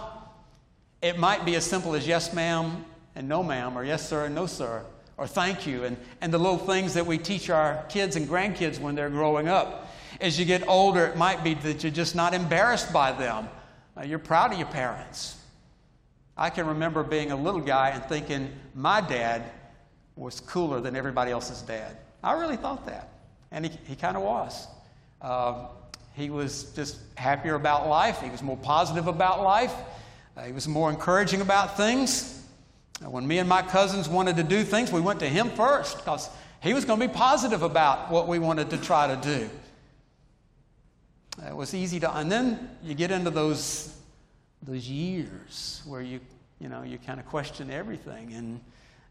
it 1.01 1.17
might 1.17 1.45
be 1.45 1.55
as 1.55 1.65
simple 1.65 1.95
as 1.95 2.05
yes, 2.05 2.31
ma'am, 2.31 2.85
and 3.15 3.27
no, 3.27 3.41
ma'am, 3.41 3.75
or 3.75 3.83
yes, 3.83 4.07
sir, 4.07 4.25
and 4.25 4.35
no, 4.35 4.45
sir, 4.45 4.85
or 5.19 5.27
thank 5.27 5.67
you, 5.67 5.83
and, 5.83 5.97
and 6.21 6.33
the 6.33 6.37
little 6.37 6.57
things 6.57 6.93
that 6.93 7.05
we 7.05 7.17
teach 7.17 7.49
our 7.49 7.83
kids 7.89 8.15
and 8.15 8.25
grandkids 8.25 8.79
when 8.79 8.95
they're 8.95 9.09
growing 9.09 9.49
up. 9.49 9.93
As 10.21 10.39
you 10.39 10.45
get 10.45 10.65
older, 10.65 11.05
it 11.07 11.17
might 11.17 11.43
be 11.43 11.55
that 11.55 11.83
you're 11.83 11.91
just 11.91 12.15
not 12.15 12.33
embarrassed 12.33 12.93
by 12.93 13.11
them. 13.11 13.49
Uh, 13.97 14.03
you're 14.03 14.17
proud 14.17 14.53
of 14.53 14.57
your 14.57 14.69
parents. 14.69 15.35
I 16.37 16.49
can 16.49 16.67
remember 16.67 17.03
being 17.03 17.33
a 17.33 17.35
little 17.35 17.59
guy 17.59 17.89
and 17.89 18.01
thinking 18.05 18.49
my 18.73 19.01
dad 19.01 19.43
was 20.15 20.39
cooler 20.39 20.79
than 20.79 20.95
everybody 20.95 21.31
else's 21.31 21.61
dad. 21.63 21.97
I 22.23 22.39
really 22.39 22.55
thought 22.55 22.85
that. 22.85 23.09
And 23.51 23.65
he, 23.65 23.77
he 23.87 23.95
kind 23.97 24.15
of 24.15 24.23
was. 24.23 24.67
Uh, 25.21 25.65
he 26.13 26.29
was 26.29 26.71
just 26.75 26.97
happier 27.15 27.55
about 27.55 27.89
life. 27.89 28.21
He 28.21 28.29
was 28.29 28.41
more 28.41 28.57
positive 28.57 29.07
about 29.07 29.43
life. 29.43 29.73
Uh, 30.37 30.43
he 30.43 30.53
was 30.53 30.65
more 30.65 30.89
encouraging 30.89 31.41
about 31.41 31.75
things. 31.75 32.38
When 33.01 33.25
me 33.27 33.37
and 33.39 33.47
my 33.47 33.61
cousins 33.61 34.09
wanted 34.09 34.35
to 34.37 34.43
do 34.43 34.63
things, 34.63 34.91
we 34.91 34.99
went 34.99 35.19
to 35.21 35.29
him 35.29 35.49
first 35.51 35.97
because 35.97 36.29
he 36.61 36.73
was 36.73 36.83
going 36.83 36.99
to 36.99 37.07
be 37.07 37.13
positive 37.13 37.63
about 37.63 38.11
what 38.11 38.27
we 38.27 38.39
wanted 38.39 38.69
to 38.71 38.77
try 38.77 39.07
to 39.07 39.15
do. 39.15 39.49
It 41.47 41.55
was 41.55 41.73
easy 41.73 41.99
to, 42.01 42.17
and 42.17 42.29
then 42.29 42.69
you 42.83 42.93
get 42.93 43.11
into 43.11 43.29
those 43.29 43.95
those 44.63 44.89
years 44.89 45.81
where 45.85 46.01
you, 46.01 46.19
you 46.59 46.67
know, 46.67 46.83
you 46.83 46.97
kind 46.97 47.19
of 47.19 47.25
question 47.25 47.71
everything. 47.71 48.33
And 48.33 48.59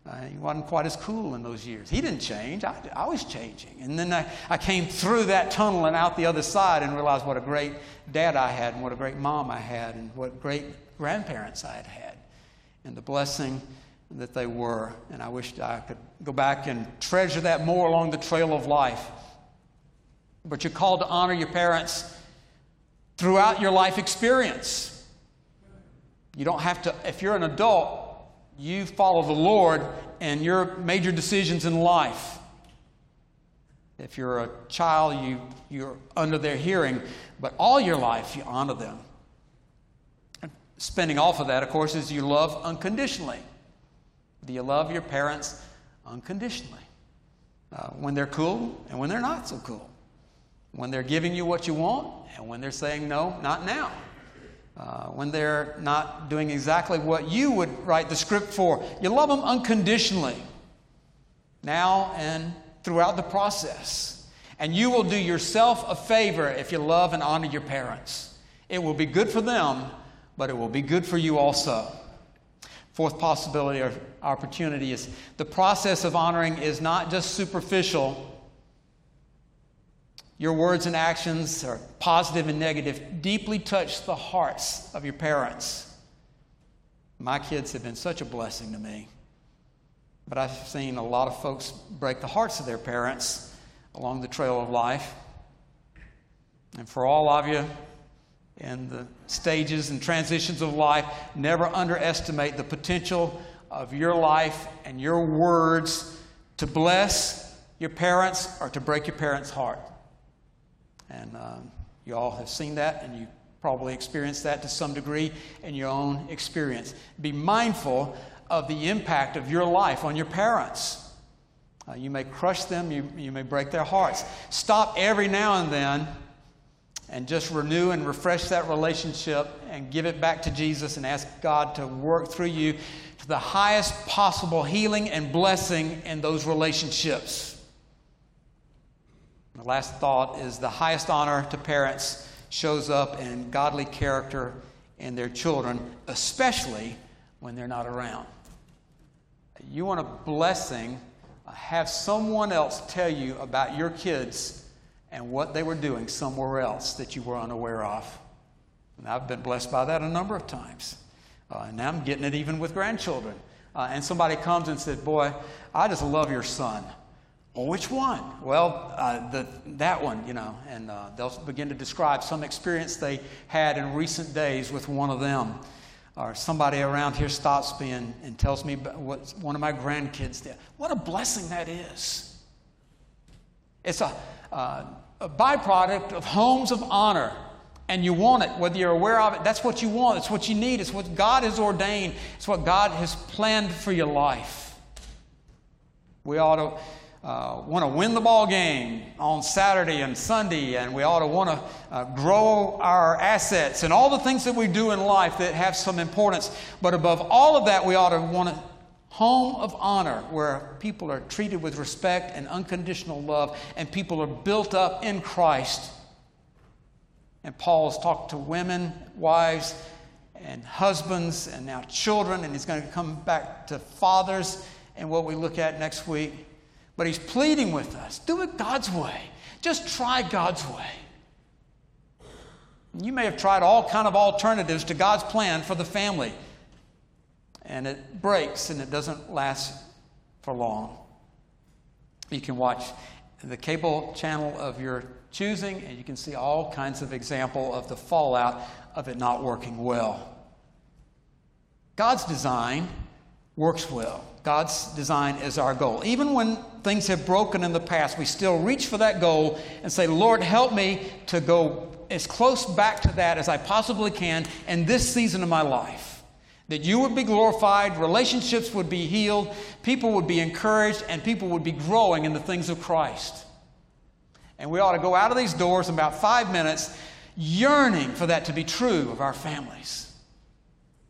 uh, 0.06 0.26
he 0.26 0.36
wasn't 0.36 0.66
quite 0.66 0.84
as 0.84 0.94
cool 0.96 1.34
in 1.34 1.42
those 1.42 1.66
years. 1.66 1.88
He 1.88 2.02
didn't 2.02 2.20
change. 2.20 2.64
I, 2.64 2.76
I 2.94 3.06
was 3.08 3.24
changing. 3.24 3.80
And 3.80 3.98
then 3.98 4.12
I, 4.12 4.26
I 4.50 4.58
came 4.58 4.86
through 4.86 5.24
that 5.24 5.50
tunnel 5.50 5.86
and 5.86 5.96
out 5.96 6.16
the 6.16 6.26
other 6.26 6.42
side 6.42 6.82
and 6.82 6.94
realized 6.94 7.26
what 7.26 7.36
a 7.36 7.40
great 7.40 7.72
dad 8.12 8.36
I 8.36 8.50
had 8.50 8.74
and 8.74 8.82
what 8.82 8.92
a 8.92 8.96
great 8.96 9.16
mom 9.16 9.50
I 9.50 9.58
had 9.58 9.94
and 9.94 10.14
what 10.14 10.40
great 10.40 10.64
grandparents 10.98 11.64
I 11.64 11.74
had 11.74 11.86
had 11.86 12.17
and 12.88 12.96
the 12.96 13.02
blessing 13.02 13.60
that 14.12 14.32
they 14.32 14.46
were. 14.46 14.94
And 15.10 15.22
I 15.22 15.28
wished 15.28 15.60
I 15.60 15.80
could 15.80 15.98
go 16.24 16.32
back 16.32 16.66
and 16.66 16.86
treasure 17.00 17.42
that 17.42 17.66
more 17.66 17.86
along 17.86 18.10
the 18.12 18.16
trail 18.16 18.54
of 18.54 18.66
life. 18.66 19.04
But 20.42 20.64
you're 20.64 20.72
called 20.72 21.00
to 21.00 21.06
honor 21.06 21.34
your 21.34 21.48
parents 21.48 22.16
throughout 23.18 23.60
your 23.60 23.70
life 23.70 23.98
experience. 23.98 25.06
You 26.34 26.46
don't 26.46 26.62
have 26.62 26.80
to, 26.82 26.94
if 27.04 27.20
you're 27.20 27.36
an 27.36 27.42
adult, 27.42 28.24
you 28.58 28.86
follow 28.86 29.22
the 29.22 29.32
Lord 29.32 29.82
and 30.20 30.42
your 30.42 30.76
major 30.78 31.12
decisions 31.12 31.66
in 31.66 31.80
life. 31.80 32.38
If 33.98 34.16
you're 34.16 34.44
a 34.44 34.50
child, 34.68 35.22
you, 35.26 35.42
you're 35.68 35.98
under 36.16 36.38
their 36.38 36.56
hearing, 36.56 37.02
but 37.38 37.52
all 37.58 37.78
your 37.78 37.96
life 37.96 38.34
you 38.34 38.44
honor 38.46 38.74
them. 38.74 38.98
Spending 40.78 41.18
off 41.18 41.40
of 41.40 41.48
that, 41.48 41.62
of 41.62 41.70
course, 41.70 41.94
is 41.94 42.10
you 42.10 42.22
love 42.22 42.64
unconditionally. 42.64 43.40
Do 44.44 44.52
you 44.52 44.62
love 44.62 44.92
your 44.92 45.02
parents 45.02 45.60
unconditionally? 46.06 46.80
Uh, 47.70 47.88
when 47.90 48.14
they're 48.14 48.26
cool 48.26 48.80
and 48.88 48.98
when 48.98 49.10
they're 49.10 49.20
not 49.20 49.46
so 49.46 49.58
cool. 49.58 49.90
When 50.72 50.90
they're 50.90 51.02
giving 51.02 51.34
you 51.34 51.44
what 51.44 51.66
you 51.66 51.74
want 51.74 52.28
and 52.36 52.48
when 52.48 52.60
they're 52.60 52.70
saying, 52.70 53.08
no, 53.08 53.38
not 53.42 53.66
now. 53.66 53.90
Uh, 54.76 55.06
when 55.08 55.32
they're 55.32 55.76
not 55.80 56.30
doing 56.30 56.50
exactly 56.50 57.00
what 57.00 57.28
you 57.28 57.50
would 57.50 57.68
write 57.84 58.08
the 58.08 58.14
script 58.14 58.46
for. 58.46 58.84
You 59.02 59.08
love 59.08 59.28
them 59.28 59.40
unconditionally, 59.40 60.36
now 61.64 62.12
and 62.16 62.54
throughout 62.84 63.16
the 63.16 63.22
process. 63.22 64.28
And 64.60 64.72
you 64.72 64.90
will 64.90 65.02
do 65.02 65.18
yourself 65.18 65.84
a 65.88 65.96
favor 65.96 66.48
if 66.48 66.70
you 66.70 66.78
love 66.78 67.12
and 67.12 67.24
honor 67.24 67.48
your 67.48 67.60
parents. 67.60 68.38
It 68.68 68.80
will 68.80 68.94
be 68.94 69.06
good 69.06 69.28
for 69.28 69.40
them, 69.40 69.90
but 70.38 70.48
it 70.48 70.56
will 70.56 70.70
be 70.70 70.80
good 70.80 71.04
for 71.04 71.18
you 71.18 71.36
also. 71.36 71.86
Fourth 72.92 73.18
possibility 73.18 73.80
or 73.80 73.92
opportunity 74.22 74.92
is 74.92 75.08
the 75.36 75.44
process 75.44 76.04
of 76.04 76.16
honoring 76.16 76.56
is 76.58 76.80
not 76.80 77.10
just 77.10 77.34
superficial, 77.34 78.38
Your 80.40 80.52
words 80.52 80.86
and 80.86 80.94
actions 80.94 81.64
are 81.64 81.80
positive 81.98 82.46
and 82.46 82.60
negative, 82.60 83.20
deeply 83.20 83.58
touch 83.58 84.06
the 84.06 84.14
hearts 84.14 84.94
of 84.94 85.04
your 85.04 85.14
parents. 85.14 85.92
My 87.18 87.40
kids 87.40 87.72
have 87.72 87.82
been 87.82 87.96
such 87.96 88.20
a 88.20 88.24
blessing 88.24 88.72
to 88.72 88.78
me. 88.78 89.08
But 90.28 90.38
I've 90.38 90.52
seen 90.68 90.96
a 90.96 91.04
lot 91.04 91.26
of 91.26 91.42
folks 91.42 91.72
break 91.72 92.20
the 92.20 92.28
hearts 92.28 92.60
of 92.60 92.66
their 92.66 92.78
parents 92.78 93.52
along 93.96 94.20
the 94.20 94.28
trail 94.28 94.60
of 94.60 94.70
life. 94.70 95.12
And 96.78 96.88
for 96.88 97.04
all 97.04 97.28
of 97.28 97.48
you 97.48 97.64
in 98.58 98.88
the 98.88 99.06
stages 99.26 99.90
and 99.90 100.02
transitions 100.02 100.62
of 100.62 100.74
life, 100.74 101.06
never 101.34 101.66
underestimate 101.66 102.56
the 102.56 102.64
potential 102.64 103.40
of 103.70 103.94
your 103.94 104.14
life 104.14 104.66
and 104.84 105.00
your 105.00 105.24
words 105.24 106.18
to 106.56 106.66
bless 106.66 107.56
your 107.78 107.90
parents 107.90 108.48
or 108.60 108.68
to 108.70 108.80
break 108.80 109.06
your 109.06 109.16
parents' 109.16 109.50
heart. 109.50 109.78
And 111.08 111.36
um, 111.36 111.70
you 112.04 112.16
all 112.16 112.32
have 112.32 112.48
seen 112.48 112.74
that, 112.74 113.04
and 113.04 113.16
you 113.16 113.28
probably 113.60 113.94
experienced 113.94 114.42
that 114.42 114.62
to 114.62 114.68
some 114.68 114.92
degree 114.92 115.32
in 115.62 115.74
your 115.74 115.88
own 115.88 116.26
experience. 116.28 116.94
Be 117.20 117.32
mindful 117.32 118.16
of 118.50 118.66
the 118.66 118.88
impact 118.88 119.36
of 119.36 119.50
your 119.50 119.64
life 119.64 120.04
on 120.04 120.16
your 120.16 120.26
parents. 120.26 121.10
Uh, 121.86 121.94
you 121.94 122.10
may 122.10 122.24
crush 122.24 122.64
them, 122.64 122.90
you, 122.90 123.08
you 123.16 123.32
may 123.32 123.42
break 123.42 123.70
their 123.70 123.84
hearts. 123.84 124.24
Stop 124.50 124.94
every 124.96 125.28
now 125.28 125.62
and 125.62 125.72
then 125.72 126.08
and 127.10 127.26
just 127.26 127.50
renew 127.50 127.90
and 127.90 128.06
refresh 128.06 128.48
that 128.48 128.68
relationship 128.68 129.48
and 129.70 129.90
give 129.90 130.06
it 130.06 130.20
back 130.20 130.42
to 130.42 130.50
Jesus 130.50 130.96
and 130.96 131.06
ask 131.06 131.26
God 131.40 131.74
to 131.76 131.86
work 131.86 132.30
through 132.30 132.46
you 132.46 132.74
to 133.18 133.28
the 133.28 133.38
highest 133.38 134.06
possible 134.06 134.62
healing 134.62 135.08
and 135.08 135.32
blessing 135.32 136.02
in 136.04 136.20
those 136.20 136.46
relationships. 136.46 137.60
The 139.54 139.64
last 139.64 139.94
thought 139.96 140.38
is 140.38 140.58
the 140.58 140.68
highest 140.68 141.10
honor 141.10 141.46
to 141.50 141.56
parents 141.56 142.28
shows 142.50 142.90
up 142.90 143.20
in 143.20 143.50
godly 143.50 143.84
character 143.86 144.52
in 144.98 145.14
their 145.14 145.28
children, 145.28 145.80
especially 146.06 146.96
when 147.40 147.56
they're 147.56 147.68
not 147.68 147.86
around. 147.86 148.26
You 149.70 149.84
want 149.84 150.00
a 150.00 150.04
blessing, 150.04 151.00
have 151.52 151.88
someone 151.88 152.52
else 152.52 152.82
tell 152.88 153.08
you 153.08 153.36
about 153.38 153.76
your 153.76 153.90
kids 153.90 154.64
and 155.10 155.30
what 155.30 155.54
they 155.54 155.62
were 155.62 155.74
doing 155.74 156.08
somewhere 156.08 156.60
else 156.60 156.94
that 156.94 157.16
you 157.16 157.22
were 157.22 157.38
unaware 157.38 157.84
of. 157.84 158.18
And 158.98 159.08
I've 159.08 159.28
been 159.28 159.42
blessed 159.42 159.70
by 159.70 159.84
that 159.86 160.02
a 160.02 160.08
number 160.08 160.36
of 160.36 160.46
times. 160.46 160.96
Uh, 161.50 161.66
and 161.68 161.76
now 161.76 161.88
I'm 161.88 162.04
getting 162.04 162.24
it 162.24 162.34
even 162.34 162.58
with 162.58 162.74
grandchildren. 162.74 163.34
Uh, 163.74 163.88
and 163.90 164.02
somebody 164.02 164.36
comes 164.36 164.68
and 164.68 164.78
said, 164.78 165.04
Boy, 165.04 165.32
I 165.74 165.88
just 165.88 166.02
love 166.02 166.30
your 166.30 166.42
son. 166.42 166.84
Well, 167.54 167.66
which 167.66 167.90
one? 167.90 168.22
Well, 168.42 168.94
uh, 168.96 169.30
the, 169.30 169.46
that 169.78 170.02
one, 170.02 170.26
you 170.26 170.34
know, 170.34 170.56
and 170.68 170.90
uh, 170.90 171.10
they'll 171.16 171.36
begin 171.46 171.68
to 171.68 171.74
describe 171.74 172.22
some 172.22 172.44
experience 172.44 172.96
they 172.96 173.20
had 173.46 173.78
in 173.78 173.94
recent 173.94 174.34
days 174.34 174.70
with 174.70 174.88
one 174.88 175.10
of 175.10 175.20
them. 175.20 175.54
Or 176.16 176.34
somebody 176.34 176.80
around 176.80 177.14
here 177.14 177.28
stops 177.28 177.78
me 177.80 177.92
and, 177.92 178.12
and 178.24 178.36
tells 178.36 178.64
me 178.64 178.74
what 178.74 179.32
one 179.40 179.54
of 179.54 179.60
my 179.60 179.72
grandkids 179.72 180.42
did. 180.42 180.56
What 180.76 180.90
a 180.90 180.96
blessing 180.96 181.48
that 181.48 181.68
is. 181.68 182.27
It's 183.84 184.00
a, 184.00 184.12
uh, 184.52 184.84
a 185.20 185.28
byproduct 185.28 186.12
of 186.12 186.24
homes 186.24 186.72
of 186.72 186.82
honor. 186.82 187.32
And 187.90 188.04
you 188.04 188.12
want 188.12 188.42
it, 188.42 188.50
whether 188.58 188.78
you're 188.78 188.90
aware 188.90 189.18
of 189.18 189.34
it, 189.34 189.44
that's 189.44 189.64
what 189.64 189.80
you 189.80 189.88
want. 189.88 190.18
It's 190.18 190.30
what 190.30 190.46
you 190.46 190.54
need. 190.54 190.80
It's 190.80 190.92
what 190.92 191.14
God 191.14 191.42
has 191.42 191.58
ordained. 191.58 192.14
It's 192.36 192.46
what 192.46 192.66
God 192.66 192.90
has 192.90 193.16
planned 193.16 193.70
for 193.70 193.92
your 193.92 194.08
life. 194.08 194.74
We 196.22 196.36
ought 196.36 196.56
to 196.56 197.26
uh, 197.26 197.62
want 197.66 197.82
to 197.82 197.88
win 197.88 198.14
the 198.14 198.20
ball 198.20 198.46
game 198.46 199.02
on 199.18 199.42
Saturday 199.42 200.02
and 200.02 200.16
Sunday, 200.16 200.76
and 200.76 200.94
we 200.94 201.02
ought 201.02 201.18
to 201.20 201.26
want 201.26 201.50
to 201.50 201.94
uh, 201.94 202.04
grow 202.14 202.78
our 202.80 203.16
assets 203.16 203.82
and 203.82 203.92
all 203.92 204.10
the 204.10 204.18
things 204.18 204.44
that 204.44 204.54
we 204.54 204.66
do 204.68 204.92
in 204.92 205.00
life 205.00 205.38
that 205.38 205.54
have 205.54 205.74
some 205.74 205.98
importance. 205.98 206.56
But 206.80 206.94
above 206.94 207.20
all 207.20 207.56
of 207.56 207.64
that, 207.66 207.84
we 207.84 207.96
ought 207.96 208.10
to 208.10 208.20
want 208.20 208.50
a 208.50 208.62
home 209.10 209.56
of 209.56 209.74
honor 209.78 210.20
where 210.30 210.76
people 210.80 211.10
are 211.10 211.20
treated 211.20 211.62
with 211.62 211.76
respect 211.76 212.32
and 212.36 212.46
unconditional 212.48 213.22
love, 213.22 213.58
and 213.76 213.90
people 213.90 214.20
are 214.20 214.26
built 214.26 214.74
up 214.74 215.04
in 215.04 215.20
Christ. 215.20 215.90
And 217.44 217.56
Paul's 217.56 217.98
talked 217.98 218.30
to 218.30 218.36
women, 218.36 218.92
wives, 219.16 219.74
and 220.34 220.62
husbands, 220.64 221.48
and 221.48 221.66
now 221.66 221.82
children, 221.82 222.44
and 222.44 222.52
he's 222.52 222.66
going 222.66 222.82
to 222.82 222.88
come 222.88 223.16
back 223.22 223.66
to 223.68 223.78
fathers 223.78 224.64
and 224.96 225.08
what 225.08 225.24
we 225.24 225.34
look 225.34 225.58
at 225.58 225.78
next 225.78 226.06
week. 226.06 226.32
But 226.96 227.06
he's 227.06 227.18
pleading 227.18 227.72
with 227.72 227.94
us 227.94 228.18
do 228.18 228.42
it 228.42 228.56
God's 228.56 228.90
way. 228.90 229.20
Just 229.62 229.96
try 229.96 230.22
God's 230.22 230.66
way. 230.66 230.86
You 233.00 233.12
may 233.12 233.24
have 233.24 233.36
tried 233.36 233.62
all 233.62 233.88
kind 233.88 234.08
of 234.08 234.16
alternatives 234.16 234.84
to 234.84 234.94
God's 234.94 235.22
plan 235.24 235.62
for 235.62 235.74
the 235.74 235.84
family, 235.84 236.32
and 237.68 237.86
it 237.86 238.20
breaks 238.20 238.70
and 238.70 238.80
it 238.80 238.90
doesn't 238.90 239.32
last 239.32 239.84
for 240.42 240.52
long. 240.52 240.98
You 242.30 242.40
can 242.40 242.56
watch 242.56 242.84
the 243.44 243.56
cable 243.56 244.12
channel 244.16 244.58
of 244.58 244.80
your 244.80 245.04
choosing, 245.30 245.82
and 245.82 245.96
you 245.96 246.02
can 246.02 246.16
see 246.16 246.34
all 246.34 246.72
kinds 246.72 247.02
of 247.02 247.12
example 247.12 247.72
of 247.72 247.88
the 247.88 247.96
fallout 247.96 248.60
of 248.94 249.08
it 249.08 249.18
not 249.18 249.42
working 249.42 249.84
well. 249.84 250.34
God's 251.94 252.24
design 252.24 252.88
works 253.54 253.90
well. 253.90 254.24
God's 254.42 254.86
design 254.94 255.36
is 255.36 255.58
our 255.58 255.74
goal. 255.74 256.02
Even 256.04 256.32
when 256.32 256.56
things 256.82 257.06
have 257.08 257.26
broken 257.26 257.64
in 257.64 257.72
the 257.72 257.80
past, 257.80 258.18
we 258.18 258.24
still 258.24 258.58
reach 258.60 258.86
for 258.86 258.98
that 258.98 259.20
goal 259.20 259.58
and 259.82 259.92
say, 259.92 260.06
Lord, 260.06 260.42
help 260.42 260.72
me 260.72 261.06
to 261.26 261.40
go 261.40 261.92
as 262.10 262.26
close 262.26 262.64
back 262.64 263.02
to 263.02 263.08
that 263.16 263.36
as 263.36 263.48
I 263.48 263.58
possibly 263.58 264.10
can 264.10 264.46
in 264.66 264.86
this 264.86 265.12
season 265.12 265.42
of 265.42 265.48
my 265.48 265.62
life. 265.62 266.17
That 266.68 266.84
you 266.84 266.98
would 267.00 267.14
be 267.14 267.22
glorified, 267.24 267.98
relationships 267.98 268.74
would 268.74 268.90
be 268.90 269.06
healed, 269.06 269.54
people 269.82 270.12
would 270.12 270.26
be 270.26 270.40
encouraged, 270.40 271.02
and 271.08 271.24
people 271.24 271.48
would 271.48 271.64
be 271.64 271.72
growing 271.72 272.24
in 272.24 272.34
the 272.34 272.40
things 272.40 272.68
of 272.68 272.80
Christ. 272.82 273.46
And 274.58 274.70
we 274.70 274.80
ought 274.80 274.92
to 274.92 274.98
go 274.98 275.14
out 275.14 275.30
of 275.30 275.36
these 275.36 275.54
doors 275.54 275.88
in 275.88 275.94
about 275.94 276.20
five 276.20 276.52
minutes 276.52 276.96
yearning 277.36 278.10
for 278.10 278.26
that 278.26 278.46
to 278.46 278.52
be 278.52 278.64
true 278.64 279.10
of 279.10 279.20
our 279.20 279.32
families 279.32 280.12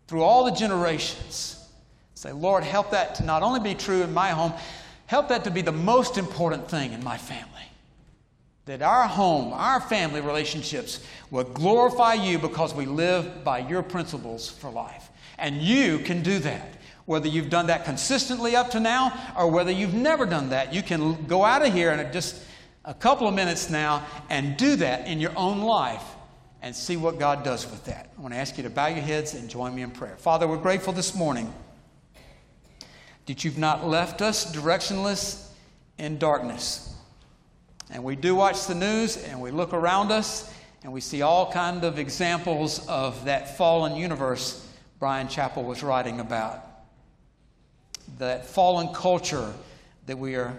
through 0.07 0.23
all 0.23 0.45
the 0.45 0.51
generations. 0.51 1.55
Say, 2.15 2.33
Lord, 2.33 2.65
help 2.65 2.91
that 2.91 3.17
to 3.17 3.25
not 3.25 3.43
only 3.43 3.61
be 3.61 3.75
true 3.75 4.03
in 4.03 4.13
my 4.13 4.31
home, 4.31 4.53
help 5.07 5.29
that 5.29 5.45
to 5.45 5.51
be 5.51 5.63
the 5.63 5.73
most 5.73 6.19
important 6.19 6.69
thing 6.69 6.93
in 6.93 7.03
my 7.03 7.17
family. 7.17 7.47
That 8.67 8.83
our 8.83 9.07
home, 9.07 9.53
our 9.53 9.81
family 9.81 10.21
relationships 10.21 11.05
will 11.31 11.45
glorify 11.45 12.15
you 12.15 12.39
because 12.39 12.75
we 12.75 12.87
live 12.87 13.45
by 13.45 13.61
your 13.61 13.83
principles 13.83 14.51
for 14.51 14.71
life. 14.71 15.09
And 15.39 15.63
you 15.63 15.99
can 15.99 16.23
do 16.23 16.39
that. 16.41 16.75
Whether 17.07 17.29
you've 17.29 17.49
done 17.49 17.69
that 17.69 17.85
consistently 17.85 18.55
up 18.55 18.71
to 18.73 18.81
now 18.81 19.19
or 19.37 19.51
whether 19.51 19.71
you've 19.71 19.95
never 19.95 20.27
done 20.27 20.51
that, 20.51 20.75
you 20.75 20.83
can 20.83 21.25
go 21.27 21.45
out 21.45 21.65
of 21.65 21.73
here 21.73 21.91
in 21.91 22.13
just 22.13 22.43
a 22.85 22.93
couple 22.93 23.27
of 23.27 23.35
minutes 23.35 23.71
now 23.71 24.07
and 24.29 24.57
do 24.57 24.77
that 24.77 25.07
in 25.07 25.21
your 25.21 25.33
own 25.37 25.61
life 25.61 26.05
and 26.61 26.75
see 26.75 26.97
what 26.97 27.19
God 27.19 27.45
does 27.45 27.71
with 27.71 27.85
that. 27.85 28.11
I 28.17 28.21
want 28.21 28.35
to 28.35 28.39
ask 28.39 28.57
you 28.57 28.63
to 28.65 28.71
bow 28.71 28.89
your 28.89 29.01
heads 29.01 29.35
and 29.35 29.49
join 29.49 29.75
me 29.75 29.83
in 29.83 29.91
prayer. 29.91 30.17
Father, 30.17 30.47
we're 30.47 30.59
grateful 30.59 30.93
this 30.93 31.15
morning 31.15 31.53
that 33.27 33.45
you've 33.45 33.59
not 33.59 33.87
left 33.87 34.21
us 34.21 34.55
directionless 34.55 35.49
in 35.99 36.19
darkness. 36.19 36.95
And 37.91 38.05
we 38.05 38.17
do 38.17 38.35
watch 38.35 38.67
the 38.67 38.75
news 38.75 39.17
and 39.17 39.41
we 39.41 39.51
look 39.51 39.73
around 39.73 40.11
us 40.11 40.53
and 40.83 40.93
we 40.93 41.01
see 41.01 41.23
all 41.23 41.51
kind 41.51 41.85
of 41.85 41.99
examples 41.99 42.87
of 42.87 43.25
that 43.25 43.57
fallen 43.57 43.97
universe 43.97 44.68
Bryan 44.99 45.29
Chapell 45.29 45.65
was 45.65 45.83
writing 45.83 46.21
about. 46.21 46.65
That 48.19 48.47
fallen 48.47 48.93
culture 48.95 49.53
that 50.07 50.19
we 50.19 50.35
are 50.35 50.57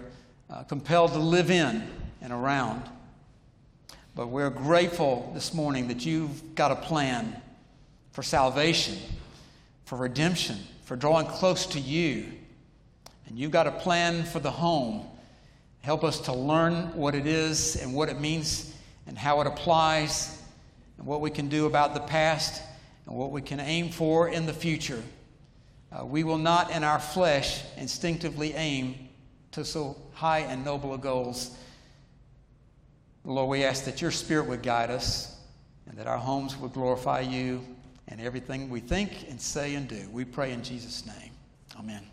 uh, 0.48 0.62
compelled 0.64 1.12
to 1.12 1.18
live 1.18 1.50
in 1.50 1.88
and 2.22 2.32
around. 2.32 2.82
But 4.14 4.28
we're 4.28 4.50
grateful 4.50 5.30
this 5.34 5.52
morning 5.54 5.88
that 5.88 6.04
you've 6.06 6.54
got 6.54 6.70
a 6.70 6.76
plan 6.76 7.40
for 8.12 8.22
salvation, 8.22 8.98
for 9.84 9.96
redemption, 9.96 10.58
for 10.84 10.96
drawing 10.96 11.26
close 11.26 11.66
to 11.66 11.80
you 11.80 12.26
and 13.30 13.38
you've 13.38 13.52
got 13.52 13.68
a 13.68 13.70
plan 13.70 14.24
for 14.24 14.40
the 14.40 14.50
home. 14.50 15.06
Help 15.82 16.02
us 16.02 16.20
to 16.22 16.32
learn 16.32 16.94
what 16.96 17.14
it 17.14 17.28
is 17.28 17.76
and 17.76 17.94
what 17.94 18.08
it 18.08 18.20
means 18.20 18.74
and 19.06 19.16
how 19.16 19.40
it 19.40 19.46
applies 19.46 20.42
and 20.98 21.06
what 21.06 21.20
we 21.20 21.30
can 21.30 21.48
do 21.48 21.66
about 21.66 21.94
the 21.94 22.00
past 22.00 22.60
and 23.10 23.18
what 23.18 23.32
we 23.32 23.42
can 23.42 23.60
aim 23.60 23.90
for 23.90 24.28
in 24.28 24.46
the 24.46 24.52
future. 24.52 25.02
Uh, 25.92 26.06
we 26.06 26.22
will 26.22 26.38
not, 26.38 26.70
in 26.70 26.84
our 26.84 27.00
flesh, 27.00 27.62
instinctively 27.76 28.54
aim 28.54 29.08
to 29.50 29.64
so 29.64 29.96
high 30.14 30.40
and 30.40 30.64
noble 30.64 30.94
a 30.94 30.98
goals. 30.98 31.56
Lord, 33.24 33.50
we 33.50 33.64
ask 33.64 33.84
that 33.84 34.00
your 34.00 34.12
Spirit 34.12 34.46
would 34.46 34.62
guide 34.62 34.90
us 34.90 35.36
and 35.88 35.98
that 35.98 36.06
our 36.06 36.18
homes 36.18 36.56
would 36.56 36.72
glorify 36.72 37.20
you 37.20 37.60
and 38.06 38.20
everything 38.20 38.70
we 38.70 38.78
think 38.78 39.28
and 39.28 39.40
say 39.40 39.74
and 39.74 39.88
do. 39.88 40.08
We 40.12 40.24
pray 40.24 40.52
in 40.52 40.62
Jesus' 40.62 41.04
name. 41.04 41.32
Amen. 41.76 42.10